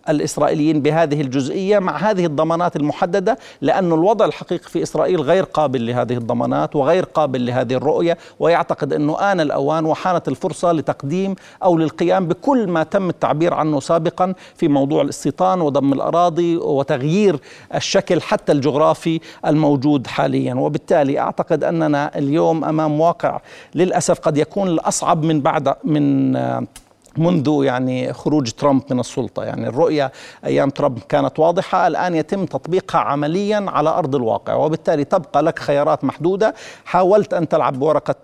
الإسرائيليين 0.08 0.82
بهذه 0.82 1.20
الجزئية 1.20 1.78
مع 1.78 1.96
هذه 1.96 2.26
الضمانات 2.26 2.76
المحددة 2.76 3.38
لأن 3.60 3.92
الوضع 3.92 4.24
الحقيقي 4.24 4.68
في 4.68 4.82
إسرائيل 4.82 5.20
غير 5.20 5.44
قابل 5.44 5.86
لهذه 5.86 6.12
الضمانات 6.16 6.76
وغير 6.76 7.04
قابل 7.04 7.46
لهذه 7.46 7.74
الرؤية 7.74 8.18
ويعتقد 8.40 8.92
انه 8.92 9.32
آن 9.32 9.40
الأوان 9.40 9.84
وحانت 9.84 10.28
الفرصة 10.28 10.72
لتقديم 10.72 11.34
أو 11.62 11.78
للقيام 11.78 12.28
بكل 12.28 12.66
ما 12.68 12.82
تم 12.82 13.08
التعبير 13.08 13.54
عنه 13.54 13.80
سابقا 13.80 14.34
في 14.56 14.68
موضوع 14.68 15.02
الاستيطان 15.02 15.60
وضم 15.60 15.92
الأراضي 15.92 16.56
وتغيير 16.56 17.36
الشكل 17.74 18.20
حتى 18.20 18.52
الجغرافي 18.52 19.20
الموجود 19.46 20.06
حاليا. 20.06 20.54
وبالتالي 20.54 21.18
أعتقد 21.20 21.64
أننا 21.64 22.18
اليوم 22.18 22.64
أمام 22.64 23.00
واقع 23.00 23.40
للأسف 23.74 24.18
قد 24.18 24.36
يكون 24.38 24.68
الأصعب 24.68 25.22
من 25.24 25.40
بعد 25.40 25.74
من 25.84 26.36
منذ 27.16 27.60
يعني 27.64 28.12
خروج 28.12 28.50
ترامب 28.50 28.82
من 28.90 29.00
السلطة. 29.00 29.44
يعني 29.44 29.68
الرؤية 29.68 30.12
أيام 30.44 30.70
ترامب 30.70 30.98
كانت 31.08 31.38
واضحة. 31.38 31.86
الآن 31.86 32.14
يتم 32.14 32.46
تطبيقها 32.46 33.00
عمليا 33.00 33.66
على 33.68 33.90
أرض 33.90 34.14
الواقع 34.14 34.54
وبالتالي 34.54 35.04
تبقى 35.04 35.42
لك 35.42 35.58
خيارات 35.58 36.04
محدودة. 36.04 36.54
حاولت 36.84 37.34
أن 37.34 37.48
تلعب 37.48 37.78
بورقة 37.78 38.14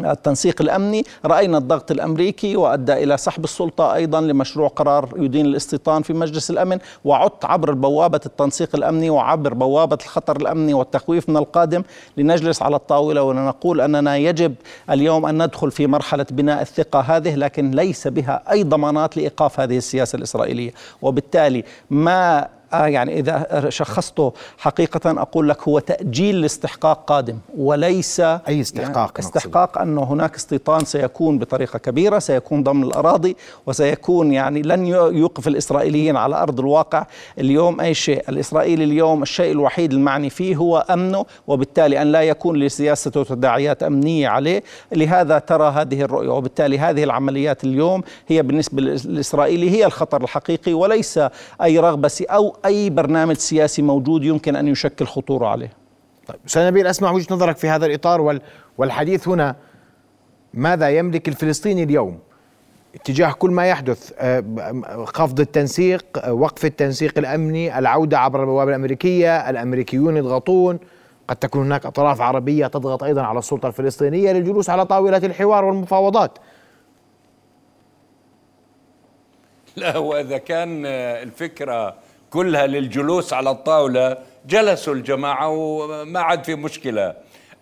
التنسيق 0.00 0.62
الأمني 0.62 1.04
رأينا 1.24 1.58
الضغط 1.58 1.90
الأمريكي 1.90 2.56
وأدى 2.56 2.92
إلى 2.92 3.16
سحب 3.16 3.44
السلطة 3.44 3.94
أيضا 3.94 4.20
لمشروع 4.20 4.68
قرار 4.68 5.08
يدين 5.16 5.46
الاستيطان 5.46 6.02
في 6.02 6.12
مجلس 6.12 6.50
الأمن 6.50 6.78
وعدت 7.04 7.44
عبر 7.44 7.72
بوابة 7.72 8.20
التنسيق 8.26 8.68
الأمني 8.74 9.10
وعبر 9.10 9.54
بوابة 9.54 9.98
الخطر 10.02 10.36
الأمني 10.36 10.74
والتخويف 10.74 11.28
من 11.28 11.36
القادم 11.36 11.82
لنجلس 12.16 12.62
على 12.62 12.76
الطاولة 12.76 13.22
ونقول 13.22 13.80
أننا 13.80 14.16
يجب 14.16 14.54
اليوم 14.90 15.26
أن 15.26 15.42
ندخل 15.42 15.70
في 15.70 15.86
مرحلة 15.86 16.26
بناء 16.30 16.62
الثقة 16.62 17.00
هذه 17.00 17.34
لكن 17.34 17.70
ليس 17.70 18.08
بها 18.08 18.42
أي 18.50 18.62
ضمانات 18.62 19.16
لإيقاف 19.16 19.60
هذه 19.60 19.76
السياسة 19.76 20.16
الإسرائيلية. 20.16 20.72
وبالتالي 21.02 21.64
ما 21.90 22.48
يعني 22.72 23.18
إذا 23.20 23.66
شخصته 23.68 24.32
حقيقة 24.58 25.22
أقول 25.22 25.48
لك 25.48 25.68
هو 25.68 25.78
تأجيل 25.78 26.40
لاستحقاق 26.40 27.04
قادم 27.04 27.38
وليس 27.58 28.20
أي 28.20 28.60
استحقاق 28.60 29.12
يعني 29.18 29.18
استحقاق 29.18 29.78
أنه 29.78 30.02
هناك 30.02 30.36
استيطان 30.36 30.84
سيكون 30.84 31.38
بطريقة 31.38 31.78
كبيرة 31.78 32.18
سيكون 32.18 32.62
ضمن 32.62 32.82
الأراضي 32.82 33.36
وسيكون 33.66 34.32
يعني 34.32 34.62
لن 34.62 34.86
يوقف 34.86 35.48
الإسرائيليين 35.48 36.16
على 36.16 36.36
أرض 36.36 36.60
الواقع. 36.60 37.06
اليوم 37.38 37.80
أي 37.80 37.94
شيء؟ 37.94 38.24
الإسرائيلي 38.28 38.84
اليوم 38.84 39.22
الشيء 39.22 39.52
الوحيد 39.52 39.92
المعني 39.92 40.30
فيه 40.30 40.56
هو 40.56 40.78
أمنه 40.90 41.26
وبالتالي 41.46 42.02
أن 42.02 42.12
لا 42.12 42.22
يكون 42.22 42.56
لسياسته 42.56 43.24
تداعيات 43.24 43.82
أمنية 43.82 44.28
عليه. 44.28 44.62
لهذا 44.92 45.38
ترى 45.38 45.70
هذه 45.70 46.02
الرؤية 46.02 46.28
وبالتالي 46.28 46.78
هذه 46.78 47.04
العمليات 47.04 47.64
اليوم 47.64 48.02
هي 48.28 48.42
بالنسبة 48.42 48.82
للإسرائيلي 48.82 49.70
هي 49.70 49.86
الخطر 49.86 50.22
الحقيقي 50.22 50.72
وليس 50.72 51.20
أي 51.62 51.78
رغبة 51.78 52.10
أو 52.30 52.56
أي 52.64 52.90
برنامج 52.90 53.36
سياسي 53.36 53.82
موجود 53.82 54.24
يمكن 54.24 54.56
أن 54.56 54.68
يشكل 54.68 55.06
خطورة 55.06 55.46
عليه. 55.46 55.72
طيب 56.26 56.38
أستاذ 56.46 56.66
نبيل 56.66 56.86
أسمع 56.86 57.10
وجهة 57.10 57.34
نظرك 57.34 57.56
في 57.56 57.68
هذا 57.68 57.86
الإطار 57.86 58.40
والحديث 58.78 59.28
هنا. 59.28 59.56
ماذا 60.54 60.90
يملك 60.90 61.28
الفلسطيني 61.28 61.82
اليوم 61.82 62.18
اتجاه 62.94 63.32
كل 63.32 63.50
ما 63.50 63.66
يحدث 63.66 64.12
آه، 64.18 64.44
خفض 65.04 65.40
التنسيق 65.40 66.04
آه، 66.18 66.32
وقف 66.32 66.64
التنسيق 66.64 67.18
الأمني 67.18 67.78
العودة 67.78 68.18
عبر 68.18 68.40
البوابة 68.40 68.70
الأمريكية 68.70 69.50
الأمريكيون 69.50 70.16
يضغطون 70.16 70.78
قد 71.28 71.36
تكون 71.36 71.66
هناك 71.66 71.86
أطراف 71.86 72.20
عربية 72.20 72.66
تضغط 72.66 73.02
أيضا 73.04 73.22
على 73.22 73.38
السلطة 73.38 73.66
الفلسطينية 73.66 74.32
للجلوس 74.32 74.70
على 74.70 74.86
طاولة 74.86 75.16
الحوار 75.16 75.64
والمفاوضات. 75.64 76.38
لا 79.76 79.98
وإذا 79.98 80.38
كان 80.38 80.86
الفكرة 80.86 81.94
كلها 82.34 82.66
للجلوس 82.66 83.32
على 83.32 83.50
الطاولة. 83.50 84.16
جلسوا 84.46 84.94
الجماعة 84.94 85.48
وما 85.48 86.20
عاد 86.20 86.44
في 86.44 86.54
مشكلة. 86.54 87.14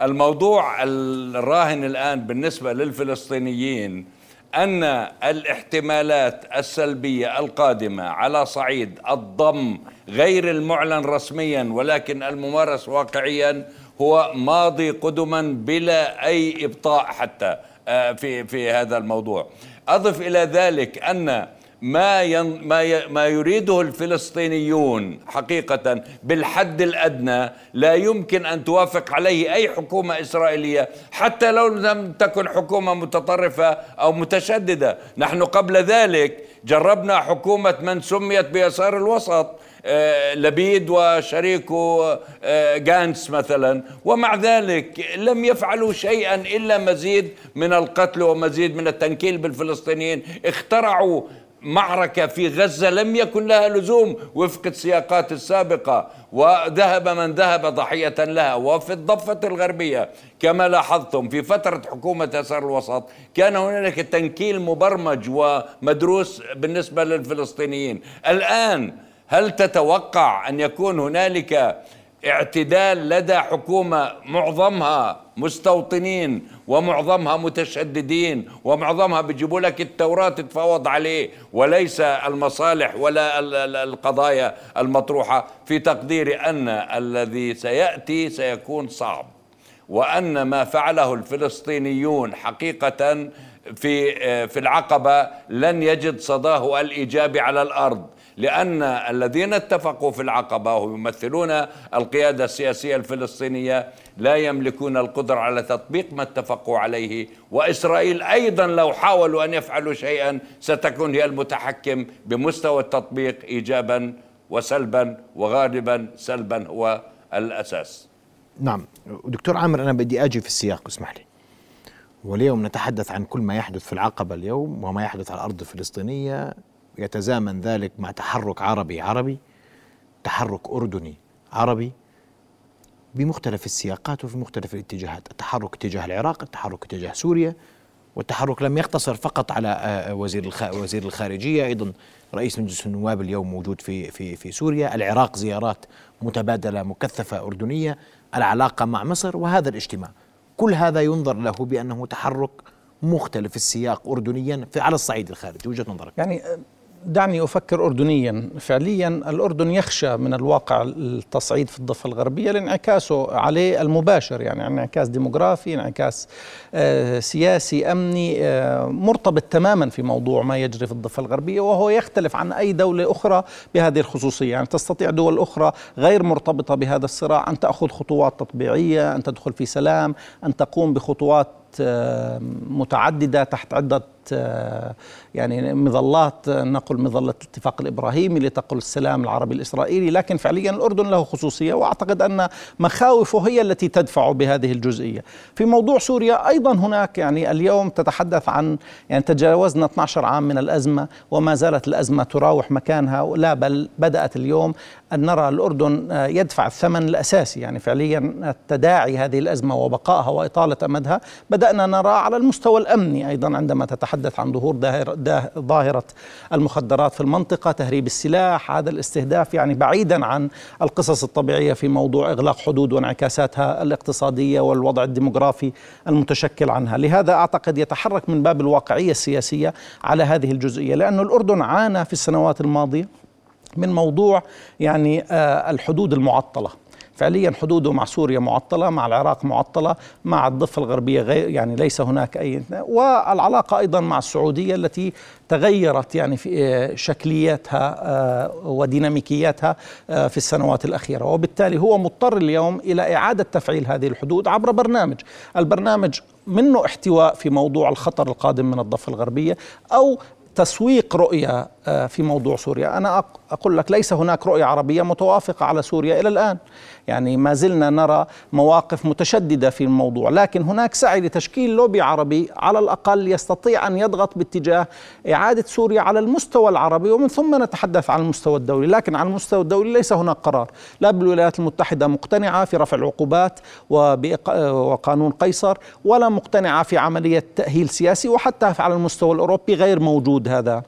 الموضوع 0.02 0.83
الراهن 0.83 1.85
الآن 1.85 2.21
بالنسبة 2.26 2.73
للفلسطينيين 2.73 4.07
أن 4.55 4.85
الاحتمالات 5.25 6.45
السلبية 6.57 7.38
القادمة 7.38 8.02
على 8.02 8.47
صعيد 8.47 8.99
الضم 9.11 9.79
غير 10.09 10.50
المعلن 10.50 11.05
رسميا 11.05 11.69
ولكن 11.73 12.23
الممارس 12.23 12.88
واقعيا 12.88 13.69
هو 14.00 14.33
ماضي 14.35 14.91
قدما 14.91 15.43
بلا 15.43 16.26
أي 16.26 16.64
إبطاء 16.64 17.05
حتى 17.05 17.57
آه، 17.88 18.12
في 18.12 18.45
في 18.45 18.71
هذا 18.71 18.97
الموضوع. 18.97 19.49
أضف 19.88 20.21
إلى 20.21 20.38
ذلك 20.38 21.02
أن 21.02 21.47
ما 21.82 22.22
ين 22.22 22.68
ما 22.68 23.06
ما 23.08 23.26
يريده 23.26 23.80
الفلسطينيون 23.80 25.20
حقيقة 25.26 26.02
بالحد 26.22 26.82
الأدنى 26.82 27.52
لا 27.74 27.94
يمكن 27.94 28.46
أن 28.46 28.64
توافق 28.64 29.12
عليه 29.12 29.52
أي 29.54 29.68
حكومة 29.68 30.20
إسرائيلية 30.20 30.88
حتى 31.10 31.52
لو 31.52 31.68
لم 31.68 32.12
تكن 32.12 32.48
حكومة 32.48 32.94
متطرفة 32.94 33.70
أو 33.72 34.12
متشددة. 34.12 34.98
نحن 35.18 35.44
قبل 35.44 35.76
ذلك 35.76 36.44
جربنا 36.64 37.20
حكومة 37.20 37.74
من 37.82 38.00
سميت 38.00 38.46
بيسار 38.46 38.96
الوسط 38.96 39.50
آه، 39.84 40.34
لبيد 40.34 40.90
وشريكه 40.90 42.18
آه، 42.44 42.76
جانس 42.76 43.30
مثلا. 43.30 43.82
ومع 44.04 44.34
ذلك 44.34 45.06
لم 45.16 45.44
يفعلوا 45.44 45.92
شيئا 45.92 46.34
إلا 46.34 46.78
مزيد 46.78 47.30
من 47.54 47.72
القتل 47.72 48.22
ومزيد 48.22 48.76
من 48.76 48.88
التنكيل 48.88 49.38
بالفلسطينيين. 49.38 50.22
اخترعوا 50.44 51.22
معركة 51.62 52.26
في 52.26 52.49
غزة 52.49 52.90
لم 52.90 53.16
يكن 53.16 53.47
لها 53.47 53.69
لزوم 53.69 54.16
وفق 54.35 54.66
السياقات 54.66 55.33
السابقة 55.33 56.09
وذهب 56.33 57.09
من 57.09 57.33
ذهب 57.33 57.66
ضحية 57.66 58.14
لها 58.19 58.54
وفي 58.54 58.92
الضفة 58.92 59.40
الغربية 59.45 60.11
كما 60.40 60.69
لاحظتم 60.69 61.28
في 61.28 61.42
فترة 61.42 61.83
حكومة 61.90 62.31
يسار 62.35 62.59
الوسط 62.59 63.09
كان 63.35 63.57
هنالك 63.57 63.95
تنكيل 63.95 64.61
مبرمج 64.61 65.31
ومدروس 65.31 66.42
بالنسبة 66.57 67.04
للفلسطينيين. 67.04 68.00
الآن 68.28 68.95
هل 69.26 69.50
تتوقع 69.50 70.49
أن 70.49 70.61
يكون 70.61 71.00
هنالك 71.00 71.83
اعتدال 72.26 73.09
لدى 73.09 73.38
حكومة 73.38 74.12
معظمها 74.25 75.21
مستوطنين 75.37 76.49
ومعظمها 76.67 77.37
متشددين 77.37 78.49
ومعظمها 78.64 79.21
بيجيبوا 79.21 79.61
لك 79.61 79.81
التوراة 79.81 80.29
تتفاوض 80.29 80.88
عليه 80.88 81.31
وليس 81.52 82.00
المصالح 82.00 82.95
ولا 82.97 83.38
القضايا 83.85 84.55
المطروحة 84.76 85.47
في 85.67 85.79
تقديري 85.79 86.35
أن 86.35 86.69
الذي 86.69 87.55
سيأتي 87.55 88.31
سيكون 88.31 88.88
صعب 88.88 89.26
وأن 89.88 90.43
ما 90.43 90.64
فعله 90.64 91.14
الفلسطينيون 91.14 92.35
حقيقة 92.35 93.29
في 93.76 94.12
في 94.49 94.59
العقبة 94.59 95.29
لن 95.49 95.83
يجد 95.83 96.21
صداه 96.21 96.81
الإيجابي 96.81 97.41
على 97.41 97.62
الأرض. 97.62 98.07
لأن 98.36 98.82
الذين 98.82 99.54
اتفقوا 99.54 100.10
في 100.10 100.22
العقبة 100.22 100.76
ويمثلون 100.76 101.50
القيادة 101.94 102.44
السياسية 102.44 102.96
الفلسطينية 102.96 103.88
لا 104.16 104.36
يملكون 104.36 104.96
القدرة 104.96 105.40
على 105.40 105.62
تطبيق 105.62 106.12
ما 106.12 106.22
اتفقوا 106.22 106.78
عليه. 106.78 107.28
وإسرائيل 107.50 108.22
أيضا 108.22 108.66
لو 108.66 108.92
حاولوا 108.92 109.44
أن 109.44 109.54
يفعلوا 109.54 109.94
شيئا 109.94 110.38
ستكون 110.60 111.14
هي 111.14 111.24
المتحكم 111.24 112.06
بمستوى 112.26 112.82
التطبيق 112.82 113.44
إيجابا 113.44 114.14
وسلبا 114.50 115.16
وغالبا 115.36 116.06
سلبا 116.16 116.66
هو 116.66 117.02
الأساس. 117.34 118.08
نعم. 118.60 118.86
دكتور 119.24 119.56
عامر 119.56 119.82
أنا 119.82 119.92
بدي 119.92 120.24
أجي 120.24 120.40
في 120.40 120.46
السياق 120.46 120.82
اسمح 120.86 121.14
لي. 121.14 121.24
واليوم 122.24 122.66
نتحدث 122.66 123.10
عن 123.10 123.24
كل 123.24 123.40
ما 123.40 123.56
يحدث 123.56 123.84
في 123.84 123.92
العقبة 123.92 124.34
اليوم 124.34 124.84
وما 124.84 125.04
يحدث 125.04 125.30
على 125.30 125.38
الأرض 125.40 125.60
الفلسطينية. 125.60 126.54
يتزامن 126.99 127.61
ذلك 127.61 127.92
مع 127.99 128.11
تحرك 128.11 128.62
عربي 128.62 129.00
عربي 129.00 129.38
تحرك 130.25 130.70
أردني 130.70 131.14
عربي 131.52 131.92
بمختلف 133.14 133.66
السياقات 133.66 134.25
وفي 134.25 134.38
مختلف 134.38 134.75
الاتجاهات. 134.75 135.30
التحرك 135.30 135.75
اتجاه 135.75 136.04
العراق 136.04 136.42
التحرك 136.42 136.84
اتجاه 136.84 137.12
سوريا 137.12 137.54
والتحرك 138.16 138.62
لم 138.62 138.78
يقتصر 138.78 139.14
فقط 139.14 139.52
على 139.52 139.68
آه، 139.68 140.14
وزير 140.14 140.50
وزير 140.75 141.02
الخارجية 141.02 141.66
أيضا 141.66 141.92
رئيس 142.34 142.58
مجلس 142.58 142.87
النواب 142.87 143.20
اليوم 143.20 143.50
موجود 143.50 143.80
في 143.80 144.11
في 144.11 144.37
في 144.37 144.52
سوريا. 144.52 144.94
العراق 144.94 145.37
زيارات 145.37 145.87
متبادلة 146.22 146.82
مكثفة 146.82 147.38
أردنية 147.40 147.99
العلاقة 148.34 148.84
مع 148.84 149.04
مصر 149.04 149.37
وهذا 149.37 149.68
الاجتماع. 149.68 150.11
كل 150.56 150.75
هذا 150.75 151.00
ينظر 151.00 151.37
له 151.37 151.50
بأنه 151.52 152.06
تحرك 152.06 152.50
مختلف 153.02 153.56
السياق 153.56 154.08
اردنيا 154.08 154.68
في 154.72 154.80
على 154.80 154.94
الصعيد 154.94 155.30
الخارجي. 155.30 155.68
وجهة 155.68 155.87
نظرك؟ 155.88 156.12
يعني 156.18 156.42
دعني 157.06 157.44
أفكر 157.44 157.87
اردنيا. 157.87 158.49
فعليا 158.59 159.09
الأردن 159.09 159.71
يخشى 159.71 160.16
من 160.16 160.35
الواقع 160.35 160.82
التصعيد 160.82 161.68
في 161.68 161.78
الضفة 161.78 162.06
الغربية 162.09 162.50
لانعكاسه 162.50 163.32
عليه 163.32 163.82
المباشر 163.82 164.40
يعني 164.40 164.66
انعكاس 164.66 165.09
ديموغرافي 165.09 165.75
انعكاس 165.75 166.28
آه 166.75 167.21
سياسي 167.21 167.92
أمني 167.92 168.44
آه 168.47 168.87
مرتبط 168.87 169.42
تماما 169.42 169.90
في 169.90 170.02
موضوع 170.02 170.42
ما 170.42 170.59
يجري 170.59 170.87
في 170.87 170.92
الضفة 170.92 171.21
الغربية 171.21 171.61
وهو 171.61 171.90
يختلف 171.90 172.37
عن 172.37 172.52
أي 172.52 172.73
دولة 172.73 173.11
أخرى 173.11 173.42
بهذه 173.75 174.00
الخصوصية. 174.00 174.52
يعني 174.52 174.66
تستطيع 174.66 175.11
دول 175.11 175.38
أخرى 175.38 175.73
غير 175.99 176.23
مرتبطة 176.23 176.75
بهذا 176.75 177.04
الصراع 177.04 177.50
أن 177.50 177.58
تأخذ 177.58 177.88
خطوات 177.88 178.41
تطبيعية 178.41 179.15
أن 179.17 179.23
تدخل 179.23 179.52
في 179.52 179.67
سلام 179.67 180.15
أن 180.45 180.56
تقوم 180.56 180.93
بخطوات 180.93 181.49
آه، 181.80 182.38
متعددة 182.69 183.45
تحت 183.45 183.73
آه، 183.73 184.02
يعني 185.35 185.75
مظلات 185.75 186.49
نقل 186.49 186.97
مظلة 187.00 187.30
الاتفاق 187.30 187.80
الإبراهيمي 187.80 188.41
لتقل 188.41 188.76
السلام 188.76 189.25
العربي 189.25 189.54
الإسرائيلي 189.54 190.11
لكن 190.11 190.37
فعليا 190.37 190.71
الأردن 190.71 191.06
له 191.06 191.25
خصوصية 191.25 191.75
وأعتقد 191.75 192.23
أن 192.23 192.49
مخاوفه 192.78 193.49
هي 193.49 193.61
التي 193.61 193.89
تدفع 193.89 194.32
بهذه 194.32 194.73
الجزئية. 194.73 195.25
في 195.54 195.65
موضوع 195.65 195.99
سوريا 195.99 196.49
أيضا 196.49 196.73
هناك 196.73 197.19
يعني 197.19 197.50
اليوم 197.50 197.89
تتحدث 197.89 198.49
عن 198.49 198.78
يعني 199.11 199.23
تجاوزنا 199.23 199.87
12 199.87 200.25
عام 200.25 200.43
من 200.43 200.58
الأزمة 200.58 201.08
وما 201.30 201.54
زالت 201.54 201.89
الأزمة 201.89 202.23
تراوح 202.23 202.71
مكانها 202.71 203.37
لا 203.37 203.54
بل 203.54 203.89
بدأت 203.99 204.37
اليوم 204.37 204.75
أن 205.13 205.26
نرى 205.26 205.49
الأردن 205.49 206.08
يدفع 206.11 206.67
الثمن 206.67 207.02
الأساسي 207.02 207.61
يعني 207.61 207.78
فعليا 207.78 208.54
تداعي 208.69 209.19
هذه 209.19 209.39
الأزمة 209.39 209.76
وبقائها 209.76 210.28
وإطالة 210.30 210.76
أمدها 210.85 211.21
بدأنا 211.50 211.87
نرى 211.87 212.08
على 212.08 212.37
المستوى 212.37 212.80
الأمني 212.80 213.28
أيضا 213.28 213.56
عندما 213.56 213.87
تتحدث 213.87 214.11
عن 214.38 214.52
ظهور 214.52 214.76
ظاهرة 215.58 216.04
المخدرات 216.52 217.14
في 217.14 217.20
المنطقة 217.20 217.72
تهريب 217.72 218.06
السلاح 218.06 218.70
هذا 218.70 218.90
الاستهداف 218.90 219.54
يعني 219.54 219.75
بعيدا 219.75 220.26
عن 220.26 220.48
القصص 220.82 221.25
الطبيعية 221.25 221.72
في 221.72 221.88
موضوع 221.88 222.30
إغلاق 222.30 222.58
حدود 222.58 222.92
وانعكاساتها 222.92 223.82
الاقتصادية 223.82 224.60
والوضع 224.60 225.04
الديموغرافي 225.04 225.72
المتشكل 226.08 226.70
عنها. 226.70 226.96
لهذا 226.96 227.32
أعتقد 227.32 227.78
يتحرك 227.78 228.28
من 228.28 228.42
باب 228.42 228.60
الواقعية 228.60 229.10
السياسية 229.10 229.75
على 230.04 230.22
هذه 230.22 230.52
الجزئية 230.52 230.94
لأن 230.94 231.20
الأردن 231.20 231.62
عانى 231.62 232.04
في 232.04 232.12
السنوات 232.12 232.60
الماضية 232.60 233.08
من 233.76 233.92
موضوع 233.92 234.42
يعني 234.80 235.25
آه، 235.30 235.70
الحدود 235.70 236.12
المعطلة. 236.12 236.81
فعليا 237.23 237.52
حدوده 237.61 237.93
مع 237.93 238.04
سوريا 238.04 238.39
معطلة 238.39 238.91
مع 238.91 239.06
العراق 239.06 239.45
معطلة 239.45 239.97
مع 240.25 240.49
الضفة 240.49 240.82
الغربية 240.82 241.23
غير 241.23 241.49
يعني 241.49 241.76
ليس 241.76 242.00
هناك 242.00 242.37
أي 242.37 242.63
والعلاقة 242.89 243.78
أيضا 243.78 244.00
مع 244.00 244.19
السعودية 244.19 244.75
التي 244.75 245.13
تغيرت 245.49 246.15
يعني 246.15 246.37
في 246.37 246.65
آه، 246.65 246.95
شكلياتها 246.95 247.95
آه، 248.02 248.52
وديناميكياتها 248.65 249.76
في 250.08 250.37
السنوات 250.37 250.85
الأخيرة. 250.85 251.25
وبالتالي 251.25 251.78
هو 251.78 251.99
مضطر 251.99 252.37
اليوم 252.37 252.80
إلى 252.80 253.15
إعادة 253.15 253.47
تفعيل 253.52 253.87
هذه 253.87 254.06
الحدود 254.06 254.49
عبر 254.49 254.71
برنامج. 254.71 255.21
البرنامج 255.56 256.21
منه 256.47 256.85
احتواء 256.85 257.35
في 257.35 257.50
موضوع 257.50 257.89
الخطر 257.89 258.28
القادم 258.28 258.71
من 258.71 258.78
الضفة 258.78 259.11
الغربية 259.11 259.56
أو 259.93 260.19
تسويق 260.54 261.17
رؤية 261.17 261.69
آه، 261.87 262.06
في 262.06 262.23
موضوع 262.23 262.56
سوريا. 262.56 262.97
أنا 262.97 263.19
أقول 263.52 263.78
لك 263.78 263.91
ليس 263.91 264.12
هناك 264.12 264.47
رؤية 264.47 264.65
عربية 264.65 265.02
متوافقة 265.02 265.67
على 265.67 265.82
سوريا 265.82 266.21
إلى 266.21 266.28
الآن. 266.28 266.58
يعني 267.06 267.36
ما 267.36 267.54
زلنا 267.54 267.91
نرى 267.91 268.26
مواقف 268.52 269.06
متشددة 269.06 269.71
في 269.71 269.84
الموضوع 269.84 270.30
لكن 270.30 270.62
هناك 270.62 270.95
سعي 270.95 271.21
لتشكيل 271.21 271.71
لوبي 271.71 272.00
عربي 272.00 272.50
على 272.56 272.78
الأقل 272.78 273.32
يستطيع 273.32 273.86
أن 273.86 273.97
يضغط 273.97 274.38
باتجاه 274.38 274.86
إعادة 275.32 275.65
سوريا 275.67 276.00
على 276.00 276.19
المستوى 276.19 276.69
العربي 276.69 277.10
ومن 277.10 277.28
ثم 277.28 277.62
نتحدث 277.62 278.10
عن 278.10 278.21
المستوى 278.21 278.56
الدولي. 278.56 278.86
لكن 278.86 279.15
على 279.17 279.28
المستوى 279.28 279.60
الدولي 279.60 279.93
ليس 279.93 280.12
هناك 280.12 280.36
قرار. 280.36 280.71
لا 281.00 281.10
بالولايات 281.10 281.58
المتحدة 281.58 282.06
مقتنعة 282.06 282.65
في 282.65 282.76
رفع 282.76 282.97
العقوبات 282.97 283.60
وقانون 283.91 285.32
قيصر 285.32 285.78
ولا 286.04 286.28
مقتنعة 286.28 286.82
في 286.82 286.99
عملية 286.99 287.45
تأهيل 287.56 287.88
سياسي 287.88 288.28
وحتى 288.28 288.75
على 288.78 288.95
المستوى 288.95 289.34
الأوروبي 289.34 289.75
غير 289.75 290.00
موجود 290.00 290.49
هذا. 290.49 290.82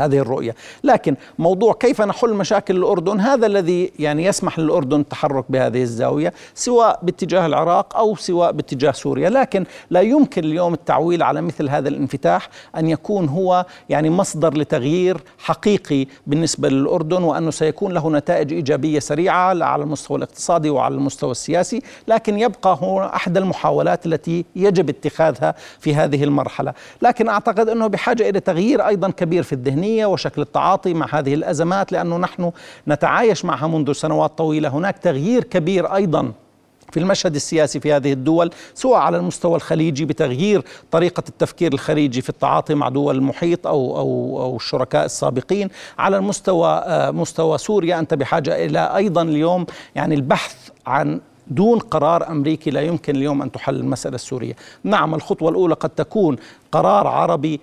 هذه 0.00 0.18
الرؤية. 0.18 0.54
لكن 0.84 1.16
موضوع 1.38 1.72
كيف 1.72 2.00
نحل 2.02 2.34
مشاكل 2.34 2.76
الأردن 2.76 3.20
هذا 3.20 3.46
الذي 3.46 3.92
يعني 3.98 4.24
يسمح 4.24 4.58
للأردن 4.58 5.00
التحرك 5.00 5.44
بهذه 5.48 5.82
الزاوية 5.82 6.32
سواء 6.54 7.00
باتجاه 7.02 7.46
العراق 7.46 7.96
أو 7.96 8.16
سواء 8.16 8.52
باتجاه 8.52 8.92
سوريا. 8.92 9.30
لكن 9.30 9.64
لا 9.90 10.00
يمكن 10.00 10.44
اليوم 10.44 10.74
التعويل 10.74 11.22
على 11.22 11.42
مثل 11.42 11.68
هذا 11.68 11.88
الانفتاح 11.88 12.48
أن 12.76 12.88
يكون 12.88 13.28
هو 13.28 13.66
يعني 13.88 14.10
مصدر 14.10 14.58
لتغيير 14.58 15.20
حقيقي 15.38 16.06
بالنسبة 16.26 16.68
للأردن 16.68 17.22
وأنه 17.22 17.50
سيكون 17.50 17.92
له 17.92 18.10
نتائج 18.10 18.52
إيجابية 18.52 18.98
سريعة 18.98 19.64
على 19.64 19.82
المستوى 19.82 20.16
الاقتصادي 20.16 20.70
وعلى 20.70 20.94
المستوى 20.94 21.30
السياسي 21.30 21.82
لكن 22.08 22.38
يبقى 22.38 22.78
هو 22.82 23.04
أحد 23.14 23.36
المحاولات 23.36 24.06
التي 24.06 24.44
يجب 24.56 24.88
اتخاذها 24.88 25.54
في 25.80 25.94
هذه 25.94 26.24
المرحلة. 26.24 26.72
لكن 27.02 27.28
أعتقد 27.28 27.68
أنه 27.68 27.86
بحاجة 27.86 28.28
إلى 28.28 28.40
تغيير 28.40 28.86
أيضا 28.86 29.10
كبير 29.10 29.42
في 29.42 29.52
الذهنية 29.52 29.87
الإيرانية 29.88 30.06
وشكل 30.06 30.42
التعاطي 30.42 30.94
مع 30.94 31.06
هذه 31.10 31.34
الأزمات 31.34 31.92
لأنه 31.92 32.16
نحن 32.18 32.52
نتعايش 32.88 33.44
معها 33.44 33.66
منذ 33.66 33.92
سنوات 33.92 34.38
طويلة. 34.38 34.68
هناك 34.68 34.98
تغيير 34.98 35.44
كبير 35.44 35.94
أيضا 35.94 36.32
في 36.92 37.00
المشهد 37.00 37.34
السياسي 37.34 37.80
في 37.80 37.92
هذه 37.92 38.12
الدول 38.12 38.50
سواء 38.74 39.00
على 39.00 39.16
المستوى 39.16 39.56
الخليجي 39.56 40.04
بتغيير 40.04 40.62
طريقة 40.90 41.22
التفكير 41.28 41.72
الخليجي 41.72 42.22
في 42.22 42.28
التعاطي 42.28 42.74
مع 42.74 42.88
دول 42.88 43.16
المحيط 43.16 43.66
أو, 43.66 43.96
أو, 43.96 44.42
أو 44.42 44.56
الشركاء 44.56 45.04
السابقين. 45.04 45.68
على 45.98 46.16
المستوى 46.16 46.68
آه، 46.68 47.10
مستوى 47.10 47.58
سوريا 47.58 47.98
أنت 47.98 48.14
بحاجة 48.14 48.64
إلى 48.64 48.96
أيضا 48.96 49.22
اليوم 49.22 49.66
يعني 49.94 50.14
البحث 50.14 50.54
عن 50.86 51.20
دون 51.50 51.78
قرار 51.78 52.28
أمريكي 52.28 52.70
لا 52.70 52.80
يمكن 52.80 53.16
اليوم 53.16 53.42
أن 53.42 53.52
تحل 53.52 53.76
المسألة 53.76 54.14
السورية، 54.14 54.56
نعم 54.84 55.14
الخطوة 55.14 55.50
الأولى 55.50 55.74
قد 55.74 55.90
تكون 55.90 56.36
قرار 56.72 57.06
عربي 57.06 57.60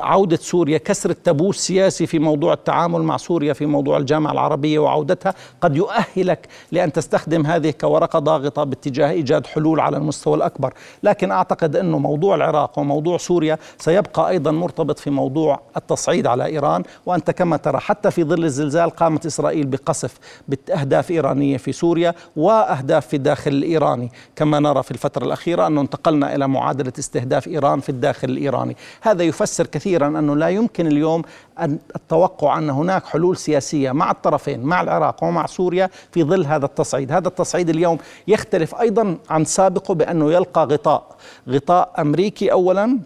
عودة 0.00 0.36
سوريا 0.36 0.78
كسر 0.78 1.10
التابو 1.10 1.50
السياسي 1.50 2.06
في 2.06 2.18
موضوع 2.18 2.52
التعامل 2.52 3.02
مع 3.02 3.16
سوريا 3.16 3.52
في 3.52 3.66
موضوع 3.66 3.96
الجامعة 3.96 4.32
العربية 4.32 4.78
وعودتها. 4.78 5.34
قد 5.60 5.76
يؤهلك 5.76 6.48
لأن 6.72 6.92
تستخدم 6.92 7.46
هذه 7.46 7.70
كورقة 7.70 8.18
ضاغطة 8.18 8.64
باتجاه 8.64 9.10
إيجاد 9.10 9.46
حلول 9.46 9.80
على 9.80 9.96
المستوى 9.96 10.34
الأكبر. 10.36 10.74
لكن 11.02 11.30
أعتقد 11.30 11.76
أنه 11.76 11.98
موضوع 11.98 12.34
العراق 12.34 12.78
وموضوع 12.78 13.16
سوريا 13.16 13.58
سيبقى 13.78 14.28
أيضا 14.28 14.50
مرتبط 14.50 14.98
في 14.98 15.10
موضوع 15.10 15.60
التصعيد 15.76 16.26
على 16.26 16.46
إيران. 16.46 16.82
وأنت 17.06 17.30
كما 17.30 17.56
ترى 17.56 17.78
حتى 17.78 18.10
في 18.10 18.24
ظل 18.24 18.44
الزلزال 18.44 18.90
قامت 18.90 19.26
إسرائيل 19.26 19.66
بقصف 19.66 20.18
بأهداف 20.48 21.10
إيرانية 21.10 21.56
في 21.56 21.72
سوريا 21.72 22.14
وأهداف 22.36 23.06
في 23.06 23.16
الداخل 23.16 23.50
الإيراني. 23.50 24.10
كما 24.36 24.60
نرى 24.60 24.82
في 24.82 24.90
الفترة 24.90 25.24
الأخيرة 25.24 25.66
أنه 25.66 25.80
انتقلنا 25.80 26.34
إلى 26.34 26.48
معادلة 26.48 26.92
استهداف 26.98 27.48
إيران 27.48 27.80
في 27.80 27.88
الداخل 27.88 28.28
الإيراني. 28.28 28.45
الإيراني. 28.48 28.76
هذا 29.00 29.24
يفسر 29.24 29.66
كثيرا 29.66 30.06
أنه 30.06 30.36
لا 30.36 30.48
يمكن 30.48 30.86
اليوم 30.86 31.22
أن 31.60 31.78
التوقع 31.96 32.58
أن 32.58 32.70
هناك 32.70 33.06
حلول 33.06 33.36
سياسية 33.36 33.92
مع 33.92 34.10
الطرفين 34.10 34.60
مع 34.62 34.80
العراق 34.80 35.24
ومع 35.24 35.46
سوريا 35.46 35.90
في 36.12 36.24
ظل 36.24 36.46
هذا 36.46 36.64
التصعيد. 36.64 37.12
هذا 37.12 37.28
التصعيد 37.28 37.68
اليوم 37.68 37.98
يختلف 38.28 38.74
أيضا 38.74 39.16
عن 39.30 39.44
سابقه 39.44 39.94
بأنه 39.94 40.32
يلقى 40.32 40.64
غطاء 40.64 41.16
غطاء 41.48 41.90
أمريكي 41.98 42.52
أولا 42.52 42.98